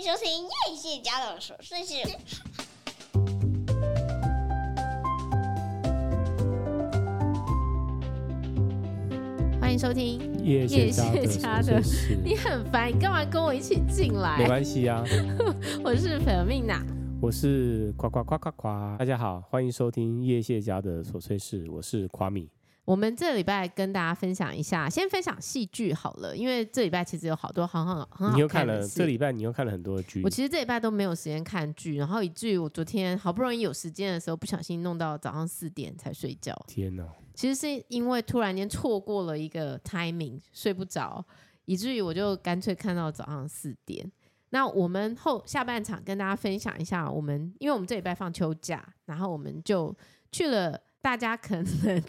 [0.00, 0.32] 迎收听
[0.70, 1.94] 叶谢家的琐碎事。
[9.60, 11.82] 欢迎收听叶谢家的。
[12.24, 14.38] 你很烦，你干嘛跟我一起进来？
[14.38, 15.04] 没关系啊，
[15.84, 16.82] 我是粉命呐，
[17.20, 18.96] 我是夸夸夸夸夸。
[18.96, 22.48] 大家好，欢迎收听叶谢家的琐碎事，我是夸米。
[22.84, 28.34] 我们这礼拜跟大家分享一下，先分享戏剧好了，因为这礼拜其实有好多很好很好看的。
[28.34, 30.22] 你又看了这礼拜，你又看了很多剧。
[30.24, 36.56] 我其实这礼拜都没有时间看剧，然后以至于我昨天好不容易有时间的时候，不小心弄到早上四点才睡觉。
[36.66, 37.06] 天哪！
[37.34, 41.24] 其实是因为突然间错过了一个 timing，睡不着，
[41.66, 44.10] 以至于我就干脆看到早上四点。
[44.48, 49.96] 那我们后下半场跟大家分享一下，我们因为我们这礼拜放秋假，然后我们就
[50.32, 52.02] 去了大家可能。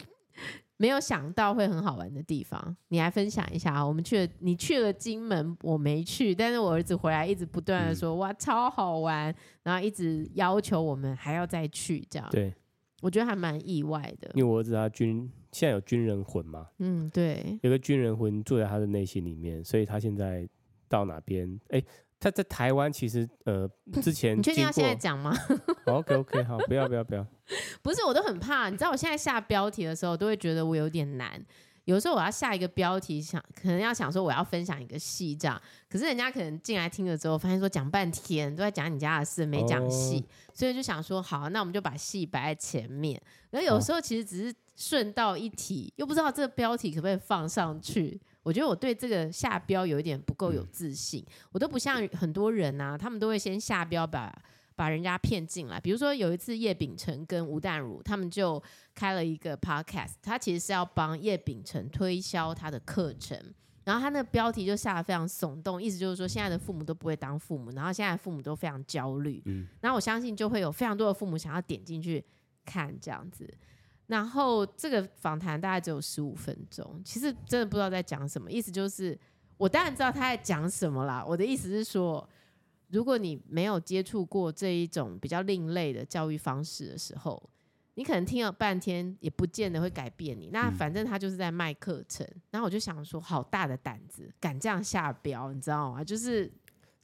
[0.82, 3.86] 没有想到会很好玩的地方，你来分享一下啊！
[3.86, 9.32] 我们去了，你去了金门，我没去，但是我儿子回来一直不断的说、嗯、哇超好玩，
[9.62, 12.28] 然后一直要求我们还要再去，这样。
[12.32, 12.52] 对，
[13.00, 14.28] 我觉得还蛮意外的。
[14.34, 20.48] 因为我儿子他军现在有军人魂嘛，嗯，对，有个军人魂住在他的内心里面，所以他现在
[20.88, 21.80] 到哪边，哎。
[22.22, 23.68] 他在台湾其实呃
[24.00, 25.36] 之前你确定要现在讲吗？
[25.86, 27.26] OK OK 好，不要不要不要。
[27.82, 31.44] 不是，我都很怕，你知道我现在下标题的时候，都会觉得我有点难。
[31.84, 43.20] 有时候我要下一个标题，想可能要想说我要分享一个戏这样，可是人家可能进来听了之后，发现说讲半天都在讲你家的事，没讲戏，哦，所以就想说好，那我们就把戏摆在前面。
[43.50, 48.20] 然后有时候其实只是顺道一提，又不知道这个标题可不可以放上去。
[48.42, 54.32] 我觉得我对这个下标有一点不够有自信，嗯、我都不像很多人啊，他们都会先下标把
[54.74, 55.80] 把人家骗进来。
[55.80, 58.60] 比如说有一次叶秉成跟吴淡如他们就
[58.94, 63.38] 开了一个 podcast，他其实是要帮叶秉成推销他的课程，
[63.84, 69.40] 然后他那个标题就下得非常耸动，意思就是说现在的父母都不会当父母，然后现在的父母都非常焦虑。
[69.44, 72.24] 嗯，然后我相信就会有非常多的父母想要点进去
[72.64, 73.48] 看这样子。
[74.12, 78.52] 然后这个访谈大概只有十五分钟，其实真的不知道在讲什么。
[78.52, 79.18] 意思就是，
[79.56, 81.24] 我当然知道他在讲什么啦。
[81.26, 82.28] 我的意思是说，
[82.90, 87.42] 如果你没有接触过这一种比较另类的教育方式的时候，
[87.94, 90.50] 你可能听了半天也不见得会改变你。
[90.52, 92.26] 那反正他就是在卖课程。
[92.34, 96.04] 嗯、然后我就想说，好大的胆子，敢这样下标，你知道吗？
[96.04, 96.52] 就是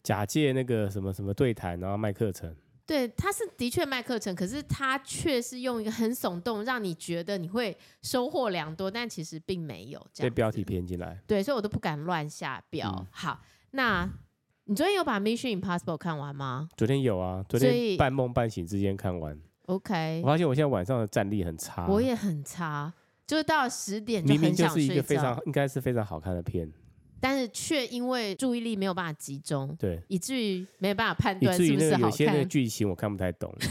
[0.03, 2.55] 假借那个什么什么对谈，然后卖课程。
[2.88, 10.31] 对，他是的确卖课程，可是他却是用一个很耸动，让你觉得你会收获良多，但其实并没有这样。
[10.31, 11.21] 被标题骗进来。
[11.26, 12.88] 对，所以我都不敢乱下标。
[12.99, 14.10] 嗯、好，那
[14.65, 16.71] 你昨天有把《Mission Impossible》看完吗？
[16.78, 19.38] 昨天有啊，昨天半梦半醒之间看完。
[19.66, 20.22] OK。
[20.25, 21.87] 我发现我现在晚上的战力很差。
[21.87, 22.91] 我也很差，
[23.26, 24.75] 就是到了十点就很想睡觉。
[24.75, 26.72] 明明就是一个非常应该是非常好看的片。
[27.21, 32.11] 但是却因为注意力没有办法集中，对，以至于没有办法判断是不是好看。
[32.11, 33.55] 有些那个剧情我看不太懂。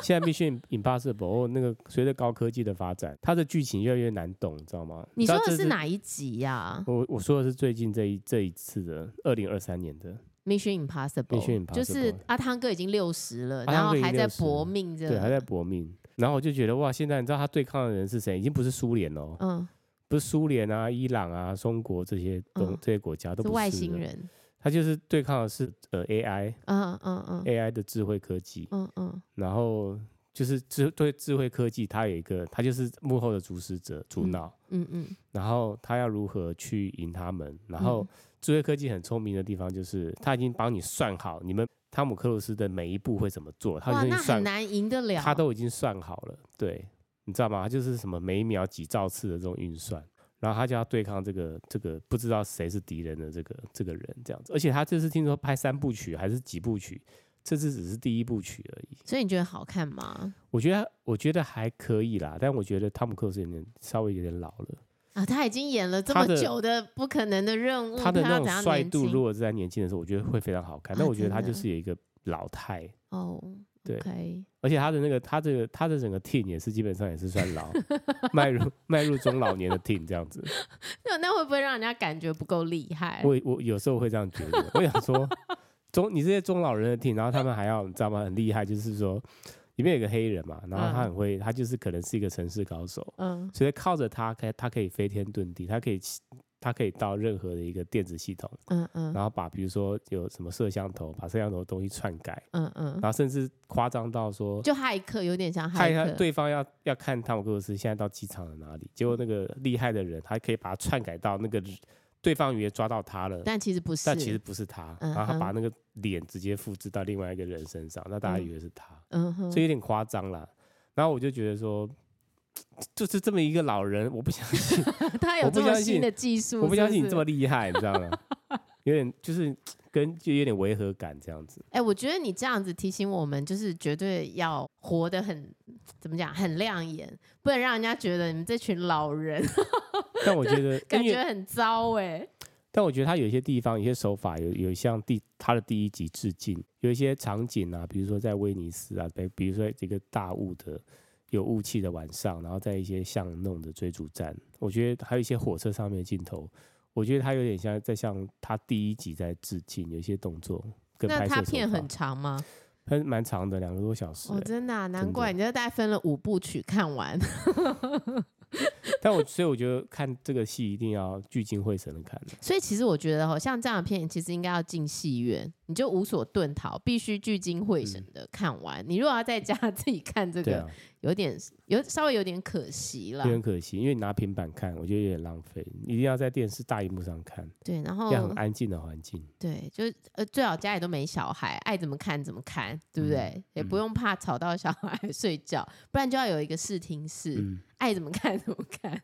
[0.00, 1.16] 现在《Mission Impossible》
[1.48, 5.04] 那个随着高科技的发展，它的剧情越来越难懂，你知道吗？
[5.14, 6.84] 你说的是哪一集呀、啊？
[6.86, 10.10] 我我说的是最近这一这一次的二零二三年的
[10.46, 15.92] 《Mission Impossible》，Mission Impossible 就是阿汤哥已经六十了，然后还在搏命着，对，还在搏命。
[16.14, 18.38] 然后我就觉得哇，现在你知道他对抗的人是谁？
[18.38, 19.68] 已经不是苏联了，嗯。
[20.08, 29.98] 不是苏联啊、伊朗啊、中国这些东、嗯、这些国家都不是，是外星人，他就是对抗的是呃 AI，嗯嗯嗯，AI 的智慧科技，嗯嗯，然后
[30.32, 37.58] 就是智对智慧科技，它有一个，它就是幕后的主使者、主脑，嗯嗯，嗯，然后他要如何去赢他们？
[37.66, 38.06] 然后
[38.40, 46.84] 智慧科技很聪明的地方就是，他已经帮你算好你们汤姆克鲁斯的每一步会怎么做，他已经算难赢得了，他都已经算好了，对。
[47.28, 47.62] 你知道吗？
[47.62, 50.02] 他就是什么每秒几兆次的这种运算，
[50.40, 54.54] 然后他就要对抗这个这个不知道谁是敌人的这个这个人这样子。
[54.54, 56.98] 而且他这次听说拍三部曲还是几部曲，
[57.44, 58.96] 这次只是第一部曲而已。
[59.04, 60.34] 所以你觉得好看吗？
[60.50, 64.78] 我觉得我觉得还可以啦，但我觉得汤姆克鲁斯有点稍微有点老了
[65.12, 65.26] 啊。
[65.26, 70.96] 他已经演了这么久的不可能的任务，他的那种帅度如果是在年轻的时候，我觉得会非常好看。
[70.98, 71.94] 但我觉得他就是有一个
[72.24, 73.38] 老态哦。
[73.84, 73.98] 对.
[74.60, 77.70] 而且他的那个，他这个，他的整个 team 也是基本上也是算老，
[78.32, 80.42] 迈入迈入中老年的 team 这样子。
[81.04, 83.22] 那那会不会让人家感觉不够厉害？
[83.24, 84.70] 我我有时候会这样觉得。
[84.74, 85.28] 我想说，
[85.92, 88.24] 中你这些中老人的 team，然后他们还要你知道吗？
[88.24, 89.22] 很厉害，就是说
[89.76, 96.00] 里面有个黑人嘛，然后他很会，他就是可能是一个城市高手，嗯，所以靠着他，可他可以飞天遁地，他可以。
[96.60, 111.62] 他可以到任何的一个电子系统，嗯嗯，然后把比如说有什么摄像头，把摄像头的东西篡改，嗯嗯，然后甚至夸张到说，就骇客有点像骇客，对方要要看汤姆克鲁斯现在到机场了哪里，结果那个厉害的人，他可以把它篡改到那个
[112.20, 120.48] 对方以为抓到他了，但其实不是，但其实不是他，嗯、然后他把那个脸直接复制到另外一个人身上，那大家以为是他，嗯哼，这有点夸张啦。
[120.94, 121.88] 然后我就觉得说，
[122.94, 124.82] 就是这么一个老人，我不相信
[125.20, 128.10] 他有这么新的技术，我不相信你这么厉害，你知道吗？
[128.84, 129.56] 有点就是。
[129.90, 131.64] 跟就有点违和感这样子。
[131.70, 135.50] 哎、欸，我觉得你这样子提醒我们，就是绝对要活得很
[135.98, 137.10] 怎么讲，很亮眼，
[137.40, 139.42] 不能让人家觉得你们这群老人。
[140.26, 142.28] 但我觉得感觉很糟哎、欸。
[142.70, 150.78] 但我觉得他有一些地方，有些手法有有向第他的第一集致敬，有一些场景啊，比如说在威尼斯啊，比比如说这个大雾的
[151.30, 156.50] 有雾气的晚上，然后在一些巷弄的追逐战，我觉得还有一些火车上面的镜头。
[156.94, 160.64] 我觉得他有点像在向他第一集在致敬，有一些动作
[160.96, 161.26] 跟拍摄。
[161.28, 162.42] 那它片很长吗？
[162.86, 164.32] 很蛮长的，两个多小时。
[164.32, 167.18] 哦，真的啊，难怪你这大概分了五部曲看完。
[169.00, 172.20] 但我所以我觉得看这个戏一定要聚精会神的看。
[172.40, 178.82] 所以其实我觉得好像这样的片其实应该要进戏院，你就无所遁逃，必须聚精会神的看完。
[178.82, 180.66] 嗯、你如果要在家自己看这个，啊、
[181.00, 185.64] 有点有稍微有点可惜了，有点可惜，因为你拿平板看，我觉得有点浪费。
[185.86, 193.32] 一定要在电视大荧幕上看，对，然后要很安静的环境，对，就呃最好家里都没小孩，爱怎么看怎么看，对不对？
[193.36, 197.36] 嗯、也不用怕吵到小孩 睡觉，不然就要有一个视听室。
[197.38, 199.02] 嗯爱怎么看 怎么看，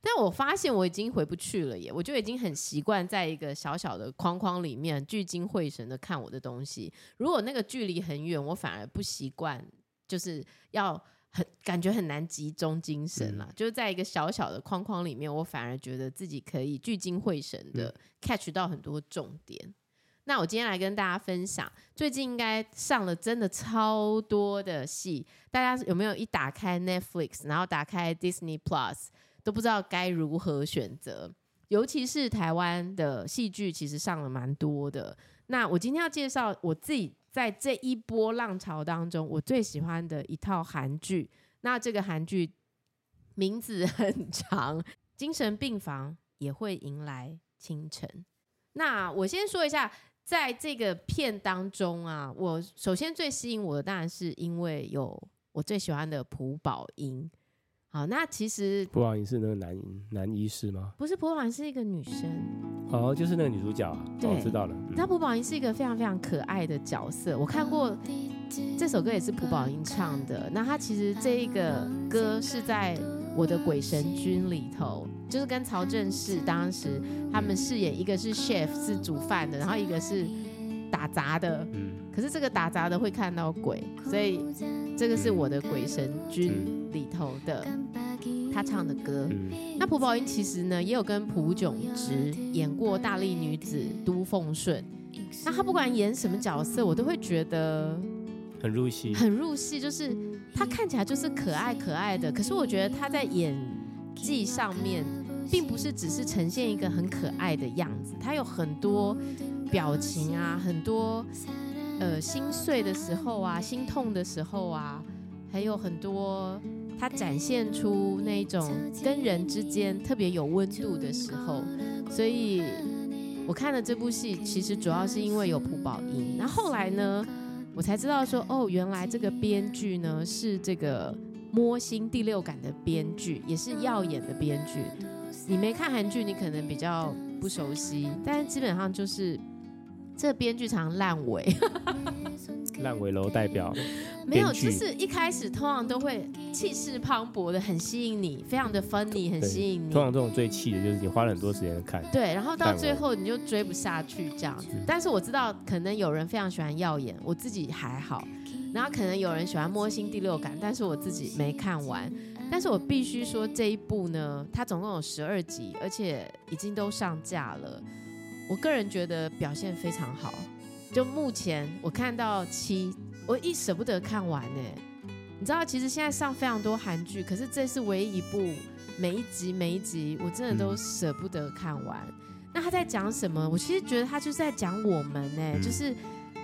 [0.00, 1.92] 但我发现我已经回不去了耶！
[1.92, 6.92] 我就已经很习惯在一个小小的框框里面聚精会神的看我的东西。
[7.18, 9.64] 如果那个距离很远，我反而不习惯，
[10.06, 13.46] 就是要很感觉很难集中精神了。
[13.48, 19.74] 嗯、就是在一个小小的框框里面，我反而觉得自己可以聚精会神的 catch 到很多重点。
[20.28, 29.06] 那我今天来跟大家分享，最近应该上了真的超多的戏，大家有没有一打开 Netflix，然后打开 Disney Plus，
[29.44, 31.32] 都不知道该如何选择？
[31.68, 35.16] 尤其是台湾的戏剧，其实上了蛮多的。
[35.46, 41.30] 那我今天要介绍我自己在这一波浪潮当中，我最喜欢的一套韩剧。
[41.60, 42.52] 那这个韩剧
[43.36, 44.80] 名字很长，
[45.16, 48.10] 《精神病房也会迎来清晨》。
[48.72, 49.92] 那我先说一下。
[50.26, 55.16] 在这个片当中啊，我首先最吸引我的当然是因为有
[55.52, 57.30] 我最喜欢的朴宝英。
[57.90, 59.80] 好，那其实朴宝英是那个男
[60.10, 60.92] 男医师吗？
[60.98, 62.28] 不是，朴宝英是一个女生。
[62.90, 64.04] 哦，就是那个女主角啊。
[64.20, 64.76] 对，我知道了。
[64.96, 67.38] 那朴宝英是一个非常非常可爱的角色。
[67.38, 67.96] 我看过
[68.76, 70.50] 这首歌也是朴宝英唱的。
[70.52, 72.98] 那她其实这一个歌是在
[73.36, 75.06] 我的鬼神君里头。
[75.28, 77.02] 就是跟曹正奭当时
[77.32, 80.24] 他们饰演，一个是 chef 是煮饭的，然后一个是
[80.90, 81.66] 打杂的。
[81.72, 81.90] 嗯。
[82.14, 84.40] 可是这个打杂的会看到鬼，所以
[84.96, 87.66] 这个是我的鬼神君里头的
[88.54, 89.28] 他唱的歌。
[89.30, 89.50] 嗯。
[89.78, 94.82] 那朴宝英其实呢也有跟朴炯植演过《大力女子都奉顺》，
[95.44, 98.00] 那他不管演什么角色，我都会觉得
[98.66, 99.80] 很入戏，很入戏。
[99.80, 100.16] 就是
[100.54, 103.54] 他看起来就是可爱可爱的，可是我觉得他在演。
[104.18, 105.04] 技上面，
[105.50, 109.14] 并不是只是呈现一个很可爱的样子，他有很多
[109.70, 111.24] 表情啊，很多
[112.00, 115.04] 呃心碎的时候啊，心痛的时候啊，
[115.52, 116.58] 还有很多
[116.98, 118.66] 他展现出那种
[119.04, 121.62] 跟人之间特别有温度的时候，
[122.10, 122.62] 所以
[123.46, 126.38] 我看了这部戏，其实主要是因为有朴宝英。
[126.38, 127.24] 那后来呢，
[127.76, 131.14] 我才知道说，哦，原来这个编剧呢是这个。
[131.52, 134.80] 摸心第六感的编剧也是耀眼的编剧。
[135.46, 139.40] 你没看韩剧，你可能比较不熟悉，但是基本上就是
[140.16, 141.44] 这个编剧常烂尾。
[142.82, 143.72] 烂尾楼代表
[144.28, 149.90] 没有，就是一开始通常都会气势磅礴的，很吸引你，非常的 funny，很吸引你。
[149.90, 154.66] 通常这种最气的就是你花了很多时间看，对，然后到最后你就追不下去这样子。
[154.86, 158.22] 但是我知道可能有人非常喜欢耀眼，我自己还好。
[158.74, 162.12] 然后可能有人喜欢摸心第六感，但是我自己没看完。
[162.50, 167.82] 但是我必须说这一部呢，它总共有十二集，而且已经都上架了。
[168.48, 170.34] 我个人觉得表现非常好。
[170.92, 172.94] 就目前我看到七，
[173.26, 174.62] 我一舍不得看完呢。
[175.38, 178.48] 你知道，其实现在上非常多韩剧，可是这是唯一一部
[178.98, 181.98] 每一集每一集我真的都舍不得看完。
[182.08, 182.14] 嗯、
[182.54, 183.48] 那他在讲什么？
[183.48, 185.94] 我其实觉得他就是在讲我们呢，嗯、就是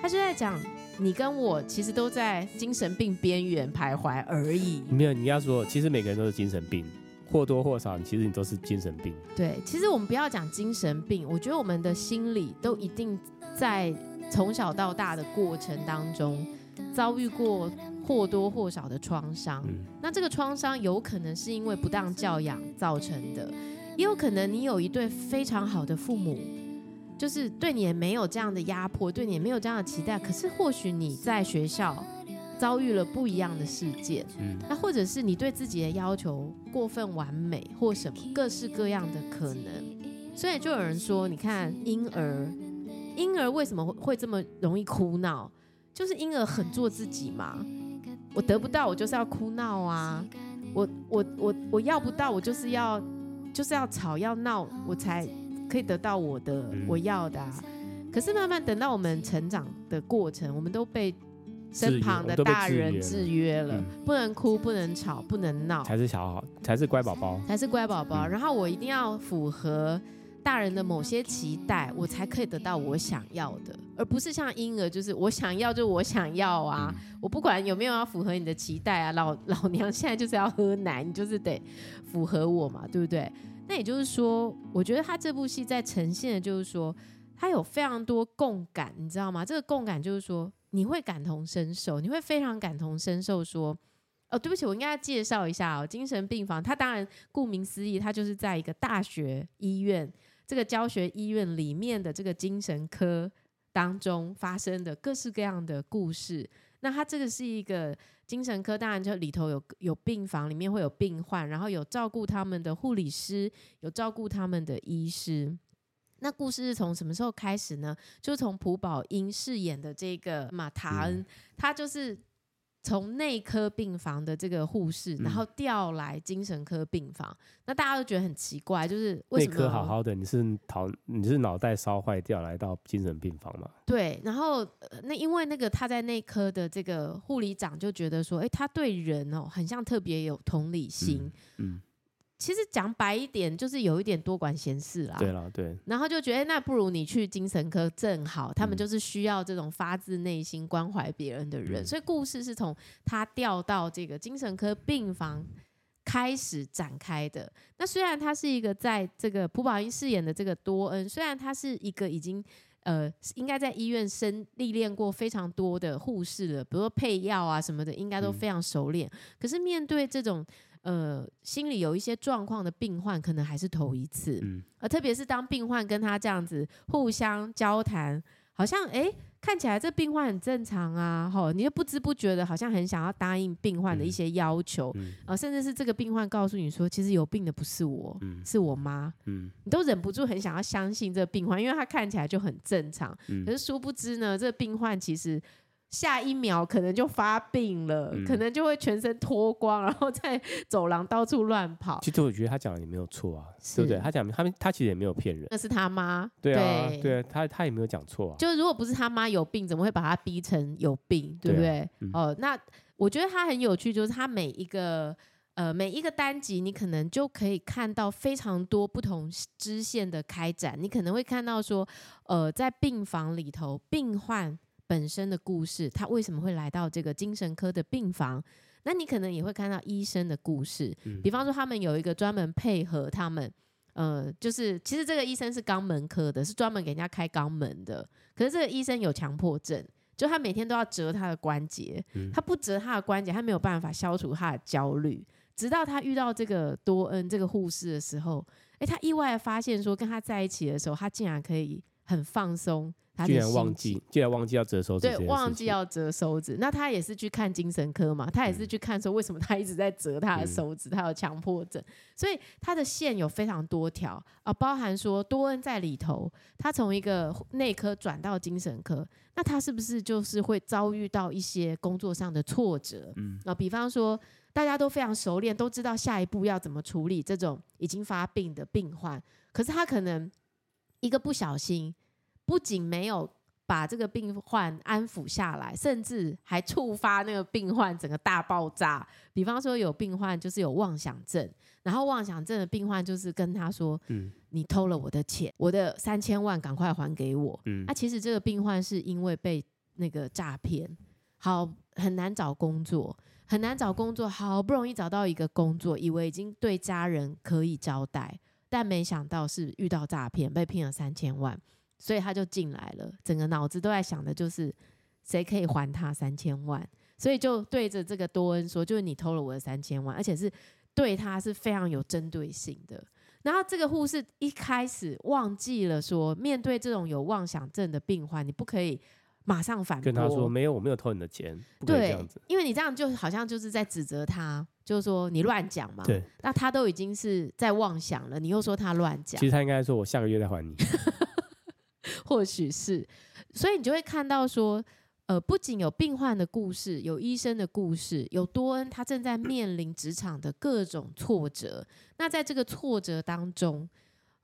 [0.00, 0.60] 他就在讲。
[0.98, 4.82] 你跟我其实都在精神病边缘徘徊而已。
[4.90, 6.84] 没有，你要说，其实每个人都是精神病，
[7.32, 9.14] 或多或少，其实你都是精神病。
[9.34, 13.18] 对，其实我们不要讲精神病，我觉得我们的心理都一定
[13.56, 13.92] 在
[14.30, 16.46] 从小到大的过程当中
[16.92, 17.70] 遭遇过
[18.06, 19.64] 或多或少的创伤。
[19.66, 19.84] 嗯。
[20.00, 23.50] 那这个创伤有可能是因为不当教养造成的。
[23.96, 26.38] 也有可能你有一对非常好的父母，
[27.18, 30.18] 就是对你也没有这样的压迫，对你也没有这样的期待。
[30.18, 32.02] 可是或许你在学校
[32.62, 39.66] 遭遇了不一样的事件，嗯，那或者是你对自己的要求过分完美，或什么各式各样的可能。
[40.32, 42.48] 所以就有人说，你看婴儿，
[43.16, 45.50] 婴儿为什么会会这么容易哭闹？
[45.92, 47.58] 就是婴儿很做自己嘛。
[48.32, 50.24] 我得不到，我就是要哭闹啊！
[50.72, 53.02] 我我我我要不到，我就是要
[53.52, 55.26] 就是要吵要闹，我才
[55.68, 57.64] 可以得到我的我要的啊。
[58.12, 61.12] 可是慢慢等到我们成长的过程，我们都被
[61.72, 68.26] 身旁的大人制约了，不能哭，不能吵，不能闹，才是小孩，才是乖宝宝，才是乖宝宝。
[68.26, 70.00] 然后我一定要符合。
[70.44, 81.62] 大人的某些期待，我才可以得到我想要的，而不是像婴儿，就是我想要就我想要啊，我不管有没有要符合你的期待啊，老老娘现在就是要喝奶，你就是得
[82.10, 83.30] 符合我嘛，对不对？
[83.68, 86.92] 那也就是说，我觉得他这部戏在呈现的就是说，
[87.36, 89.44] 他有非常多共感，你知道吗？
[89.44, 93.74] 这个共感就是说，你会感同身受，你会非常感同身受，说，
[94.28, 100.10] 哦，对不起，我应该要介绍一下哦，精神病房，它当然顾名思义，它就是在一个大学医院。
[100.46, 103.30] 这个教学医院里面的这个精神科
[103.72, 106.48] 当中发生的各式各样的故事，
[106.80, 113.50] 那它这个是一个精神科，当然就里头有有病房，里面会有病患，然后有照顾他们的护理师，
[113.80, 115.56] 有照顾他们的医师。
[116.22, 117.94] 那故事是从什么时候开始呢？
[118.22, 121.26] 就从朴宝英饰演的这个马塔恩，
[121.56, 122.18] 他就是。
[122.84, 127.36] 从内科病房的这个护士，然后调来精神科病房，嗯、
[127.66, 133.70] 那大家都觉得很奇怪，就是为什么内科好好的，你是脑你是脑袋烧坏掉来到精神病房吗？
[133.86, 134.66] 对，然后
[135.04, 141.74] 那因为那个他在内科的这个护理长就觉得说，哎，他对人哦很像特别有同理心，嗯。
[141.76, 141.82] 嗯
[142.42, 145.14] 其实讲白一点，就是有一点多管闲事啦。
[145.16, 145.78] 对了，对。
[145.84, 151.84] 然后就觉得，那不如你去精神科正好，他们就是需要这种发自内心关怀别人的人。
[151.84, 155.46] 嗯、所以故事是从他调到这个精神科病房
[156.04, 157.48] 开始展开的。
[157.78, 162.42] 那虽然他是一个在这个朴宝英饰演的这个多恩，虽然他是一个已经
[162.82, 169.08] 呃应该在医院生历练过非常多的护士了，比如说配药啊什么的，应该都非常熟练。
[169.12, 170.44] 嗯、可是面对这种。
[170.82, 174.40] 呃，心里有一些状况的病患，可能还是头一次。
[174.42, 178.22] 嗯，而特别是当病患跟他这样子互相交谈，
[178.52, 179.08] 好像哎，
[179.40, 195.40] 看起来这病患很正常啊，吼，你就不知不觉的，好像很想要答应病患的一些要求，啊、嗯呃，甚至是这个病患告诉你说，其实有病的不是我，嗯、是我妈，嗯，你都忍不住很想要相信这个病患，因为他看起来就很正常，嗯、可是殊不知呢，这个病患其实。
[195.92, 202.00] 下一秒可能就发病了，嗯、可能就会全身脱光，然后在走廊到处乱跑。
[202.02, 203.44] 其实我觉得他讲的也没有错啊，
[203.76, 203.98] 对不对？
[203.98, 205.46] 他讲他们他其实也没有骗人。
[205.50, 206.28] 那是他妈。
[206.40, 208.36] 对啊，对，对啊，他他也没有讲错啊。
[208.38, 211.38] 就是如果不是他妈有病，怎么会把他逼成有病？
[211.42, 211.80] 对不对？
[211.80, 212.58] 哦、啊嗯呃，那
[212.96, 215.14] 我觉得他很有趣，就是他每一个
[215.56, 220.74] 呃每一个单集，你可能就可以看到非常多不同支线的开展。
[220.80, 221.86] 你可能会看到说，
[222.28, 224.58] 呃，在病房里头，病患。
[224.92, 228.44] 本身的故事，他为什么会来到这个精神科的病房？
[228.82, 233.50] 那你可能也会看到医生的故事，比方说他们有一个专门配合他们，
[233.94, 238.06] 呃，就是其实这个医生是肛门科的，是专门给人家开肛门的。
[238.36, 239.82] 可是这个医生有强迫症，
[240.14, 245.26] 就他每天都要折他的关节，他不折他的关节，他没有办法消除他的焦虑。
[245.56, 248.46] 直到他遇到这个多恩这个护士的时候，
[248.80, 252.92] 诶，他意外的发现说，跟他在一起的时候，他竟然可以很放松。
[253.26, 255.06] 居然忘记，居然忘记要折手指。
[255.06, 256.56] 对，忘记要折手指。
[256.58, 258.28] 那他也是去看精神科嘛？
[258.30, 260.88] 他也是去看说，为什么他一直在折他的手指？
[260.88, 261.82] 嗯、他有强迫症，
[262.16, 273.12] 所以他的线有非常多条啊，包含说多恩在里头，他从一个内科转到精神科，那他是不是就是会遭遇到一些工作上的挫折？
[273.16, 274.18] 嗯，啊，比方说
[274.54, 280.30] 大家都非常熟练，都知道下一步要怎么处理这种已经发病的病患，可是他可能
[281.00, 281.94] 一个不小心。
[282.44, 283.28] 不仅没有
[283.66, 289.06] 把这个病患安抚下来，甚至还触发那个病患整个大爆炸。
[289.32, 291.48] 比方说，有病患就是有妄想症，
[291.82, 300.94] 然后妄想症的病患就是跟他说：“嗯，你偷了我的钱，我的三千万赶快还给我。”嗯，那、啊、其实这个病患是因为被那个诈骗，
[301.38, 311.58] 好很难找工作，很难找工作，好不容易找到一个工作，以为已经对家人可以交代，但没想到是遇到诈骗，被骗了三千万。
[312.02, 314.74] 所以他就进来了，整个脑子都在想的就是
[315.22, 316.84] 谁可以还他三千万，
[317.16, 320.50] 所以就对着这个多恩说，就是你偷了我的三千万，而且是
[320.96, 323.00] 对他是非常有针对性的。
[323.42, 329.00] 然后这个护士一开始忘记了说，面对这种有妄想症的病患，你不可以
[329.44, 332.40] 马上反驳，跟他说没有，我没有偷你的钱，不可以这样子。
[332.40, 336.02] 对，因为你这样就好像就是在指责他，就是说你乱讲嘛。
[336.02, 339.38] 对，那他都已经是在妄想了，你又说他乱讲。
[339.38, 340.74] 其实他应该说，我下个月再还你。
[342.24, 343.06] 或许是，
[343.54, 344.82] 所以你就会看到说。
[345.26, 351.86] 呃，不仅有病患的故事，有医生的故事，有多恩他正在面临职场的各种挫折。
[352.18, 353.88] 那在这个挫折当中，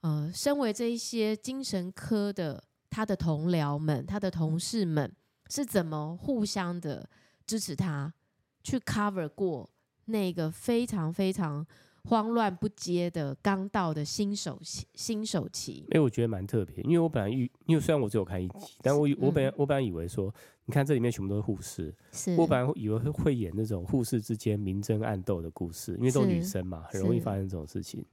[0.02, 5.12] 呃，身为这一些精神科的他的同僚们、他的同事们
[5.50, 7.06] 是怎么互相的
[7.44, 8.14] 支持他，
[8.62, 9.68] 去 cover 过
[10.04, 11.66] 那个非常非常
[12.08, 14.60] 慌乱不接的刚到的新手
[14.94, 15.86] 新手期？
[15.90, 20.34] 哎，我觉得蛮特别，因为我本来预，因为虽然我只有看一集，但我我本来我本来以为说。
[20.70, 28.04] 你看这里面全部都是护士，是我本来以为会演那种护士之间明争暗斗的故事，因为都是女生嘛，很容易发生这种事情。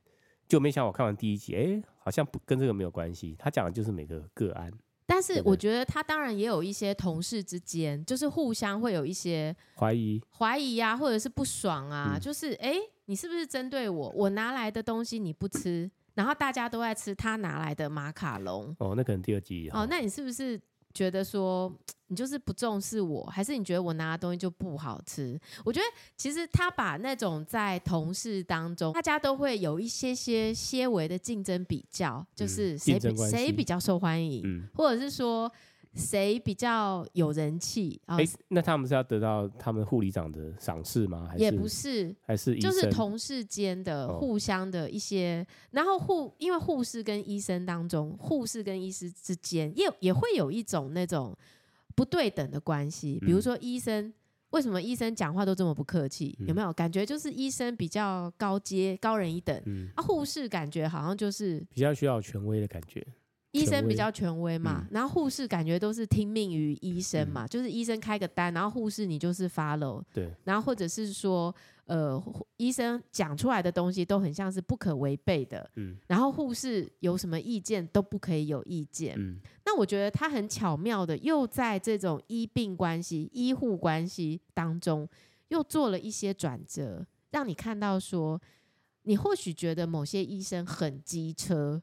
[0.48, 3.36] 就没想到我看完第一集，哎、欸，好像不跟这个没有关系。
[3.38, 4.72] 他讲的就是每个个案，
[5.06, 14.10] 但是我觉得他当然也有一些同事之间，就是互相会有一些怀疑、怀疑啊，或者是不爽啊，嗯、就是哎、欸，你是不是针对我？
[14.16, 18.76] 我拿来的东西你不吃，然后大家都在吃他拿来的马卡龙。
[18.80, 20.60] 哦，那可能第二集哦，那你是不是？
[20.94, 21.70] 觉得说
[22.08, 25.38] 你就是不重视我，还是你觉得我拿的东西就不好吃？
[25.66, 25.86] 我觉得
[26.16, 35.52] 其实他把那种在同事当中，大家都会有一些些些微的竞争比较，就是谁比谁比较受欢迎，嗯、或者是说。
[35.96, 38.00] 谁比较有人气？
[38.06, 41.28] 哎、欸，那他们是要得到他们护理长的赏识吗？
[41.32, 51.34] 还是也不是，还是就是同事间的互相的一些，哦、然后护因为护士跟医生当中，护士跟医师之间也也会有一种那种
[51.96, 53.18] 不对等的关系。
[53.26, 54.14] 比如说医生，嗯、
[54.50, 56.36] 为什么医生讲话都这么不客气？
[56.42, 59.62] 嗯、有没有感觉就是医生比较高阶、高人一等？
[59.66, 63.02] 嗯、啊，护士感觉好像就是比较需要权威的感觉。
[63.56, 71.54] 医生比较权威嘛，嗯、然后护士感觉都是听命于医生嘛，嗯、就是医生开个单，然后护士你就是 follow，对，然后或者是说，
[71.86, 72.22] 呃，
[72.58, 85.08] 医生讲出来的东西都很像是不可违背的，嗯，然后护士有什么意见都不可以有意见，嗯，那我觉得他很巧妙的又在这种医病关系、医护关系当中
[85.48, 88.42] 又做了一些转折，让你看到说，
[89.04, 91.82] 你或许觉得某些医生很机车。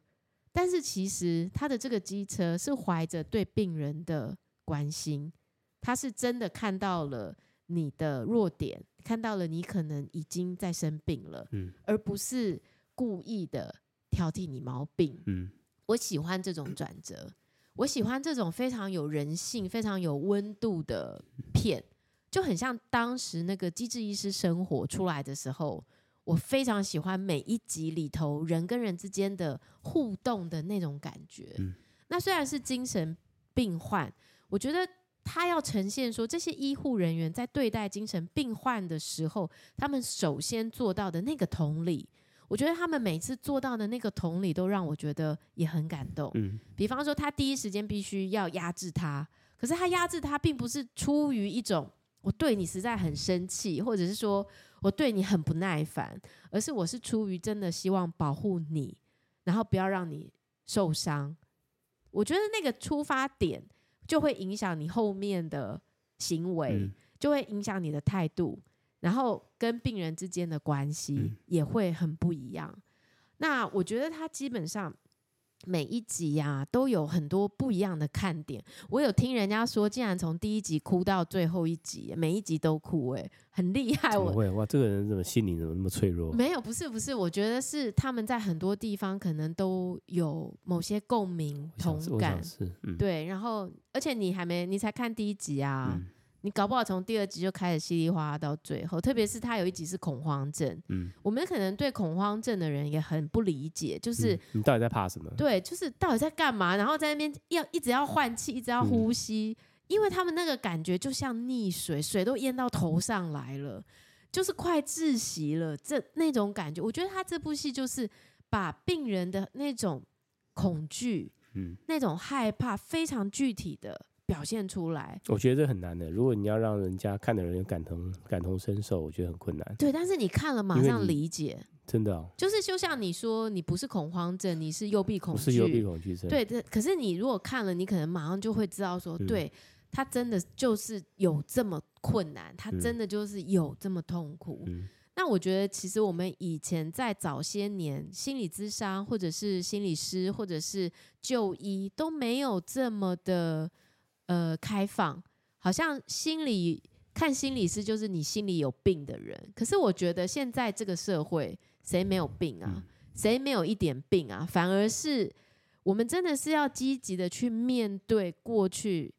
[0.53, 4.37] 但是其实他的这个机车是怀着对病人的
[4.67, 5.33] 关心，
[5.81, 7.35] 他是真的看到了
[7.67, 12.61] 你的弱点，看到了你可能已经在生病了，嗯，而不是
[12.95, 13.75] 故意的
[14.11, 15.51] 挑剔你毛病，嗯，
[15.87, 17.33] 我喜欢这种转折，
[17.77, 21.83] 我喜欢这种非常有人性、非常有温度的片，
[22.31, 25.83] 就很像当时那个《机智医师生活》出来的时候。
[26.25, 31.53] 我非常喜欢每一集里头人跟人之间的互动的那种感觉。
[31.59, 31.75] 嗯，
[32.09, 33.17] 那虽然是精神
[33.53, 34.13] 病患，
[34.49, 34.89] 我觉得
[35.25, 42.09] 他要呈现说，这些医护人员在对待精神病患的时候，他们首先做到的那个同理，
[42.47, 46.31] 我觉得他们每次做到的那个同理，都让我觉得也很感动。
[46.35, 49.27] 嗯，比方说他第一时间必须要压制他，
[49.59, 54.47] 可是他压制他，并不是出于一种我对你实在很生气，或者是说。
[54.83, 58.95] 我对你很不耐烦，而是我是出于真的希望保护你，
[59.45, 60.31] 然后不要让你
[60.67, 61.35] 受伤。
[62.11, 63.63] 我觉得那个出发点
[64.07, 65.81] 就会影响你后面的
[66.19, 68.59] 行为，嗯、就会影响你的态度，
[69.01, 72.71] 然后跟病人之间的关系也会很不一样。
[72.77, 72.83] 嗯、
[73.39, 74.95] 那我觉得他基本上。
[75.65, 78.63] 每一集呀、啊，都有很多不一样的看点。
[78.91, 84.17] 我有听人家说，竟然从第一集哭到最后一集，每一集都哭，哎，很厉害。
[84.19, 86.33] 我会哇，这个人怎么心灵怎么那么脆弱？
[86.33, 92.43] 没有，不是不是，我觉得是他们在很多地方可能都有某些共鸣同感。
[92.43, 93.27] 是，嗯、对。
[93.27, 95.93] 然后，而且你还没，你才看第一集啊。
[95.95, 96.07] 嗯
[96.43, 105.31] 你搞不好从第二集就开始稀里哗啦到最后，特别是他有一集是恐慌症，嗯，我们可能对恐慌症的人也很不理解，就是、嗯、你到底在怕什么？
[105.37, 106.77] 对，就是到底在干嘛？
[106.77, 113.83] 然后在那边要一直要换气，一直要呼吸，嗯、因为他们那个感觉就像溺水，水都淹到头上来了，
[114.33, 116.83] 就是快窒息了，这那种感觉。
[116.83, 118.09] 我觉得他这部戏就是
[118.51, 120.03] 把病人的那种
[120.55, 124.07] 恐惧，嗯，那种害怕非常具体的。
[124.33, 126.11] 表现出来，我觉得这很难的。
[126.11, 129.77] 如果你要让人家看的人有感同感同身受，我觉得很困难。
[129.79, 136.31] 对，但是你看了马上理解，真的、哦，就是就像你说，你不是恐慌症，你是幽闭恐惧，不是幽闭恐惧症。
[136.31, 139.53] 对，可是你如果看了，你可能马上就会知道说，嗯、对
[139.91, 144.63] 他真的就是有这么困难，他真的就是有这么痛苦。
[144.67, 150.91] 嗯、那我觉得，其实我们以前在早些年，心理咨商或者是心理师或者是
[151.21, 153.71] 就医都没有这么的
[154.27, 155.23] 呃开放，
[155.59, 156.83] 好像心理
[157.15, 159.53] 看心理师就是你心里有病的人。
[159.55, 162.83] 可是我觉得现在这个社会，谁没有病啊？
[163.15, 164.47] 谁没有一点病啊？
[164.49, 165.31] 反而是
[165.83, 169.13] 我们真的是要积极的去面对过去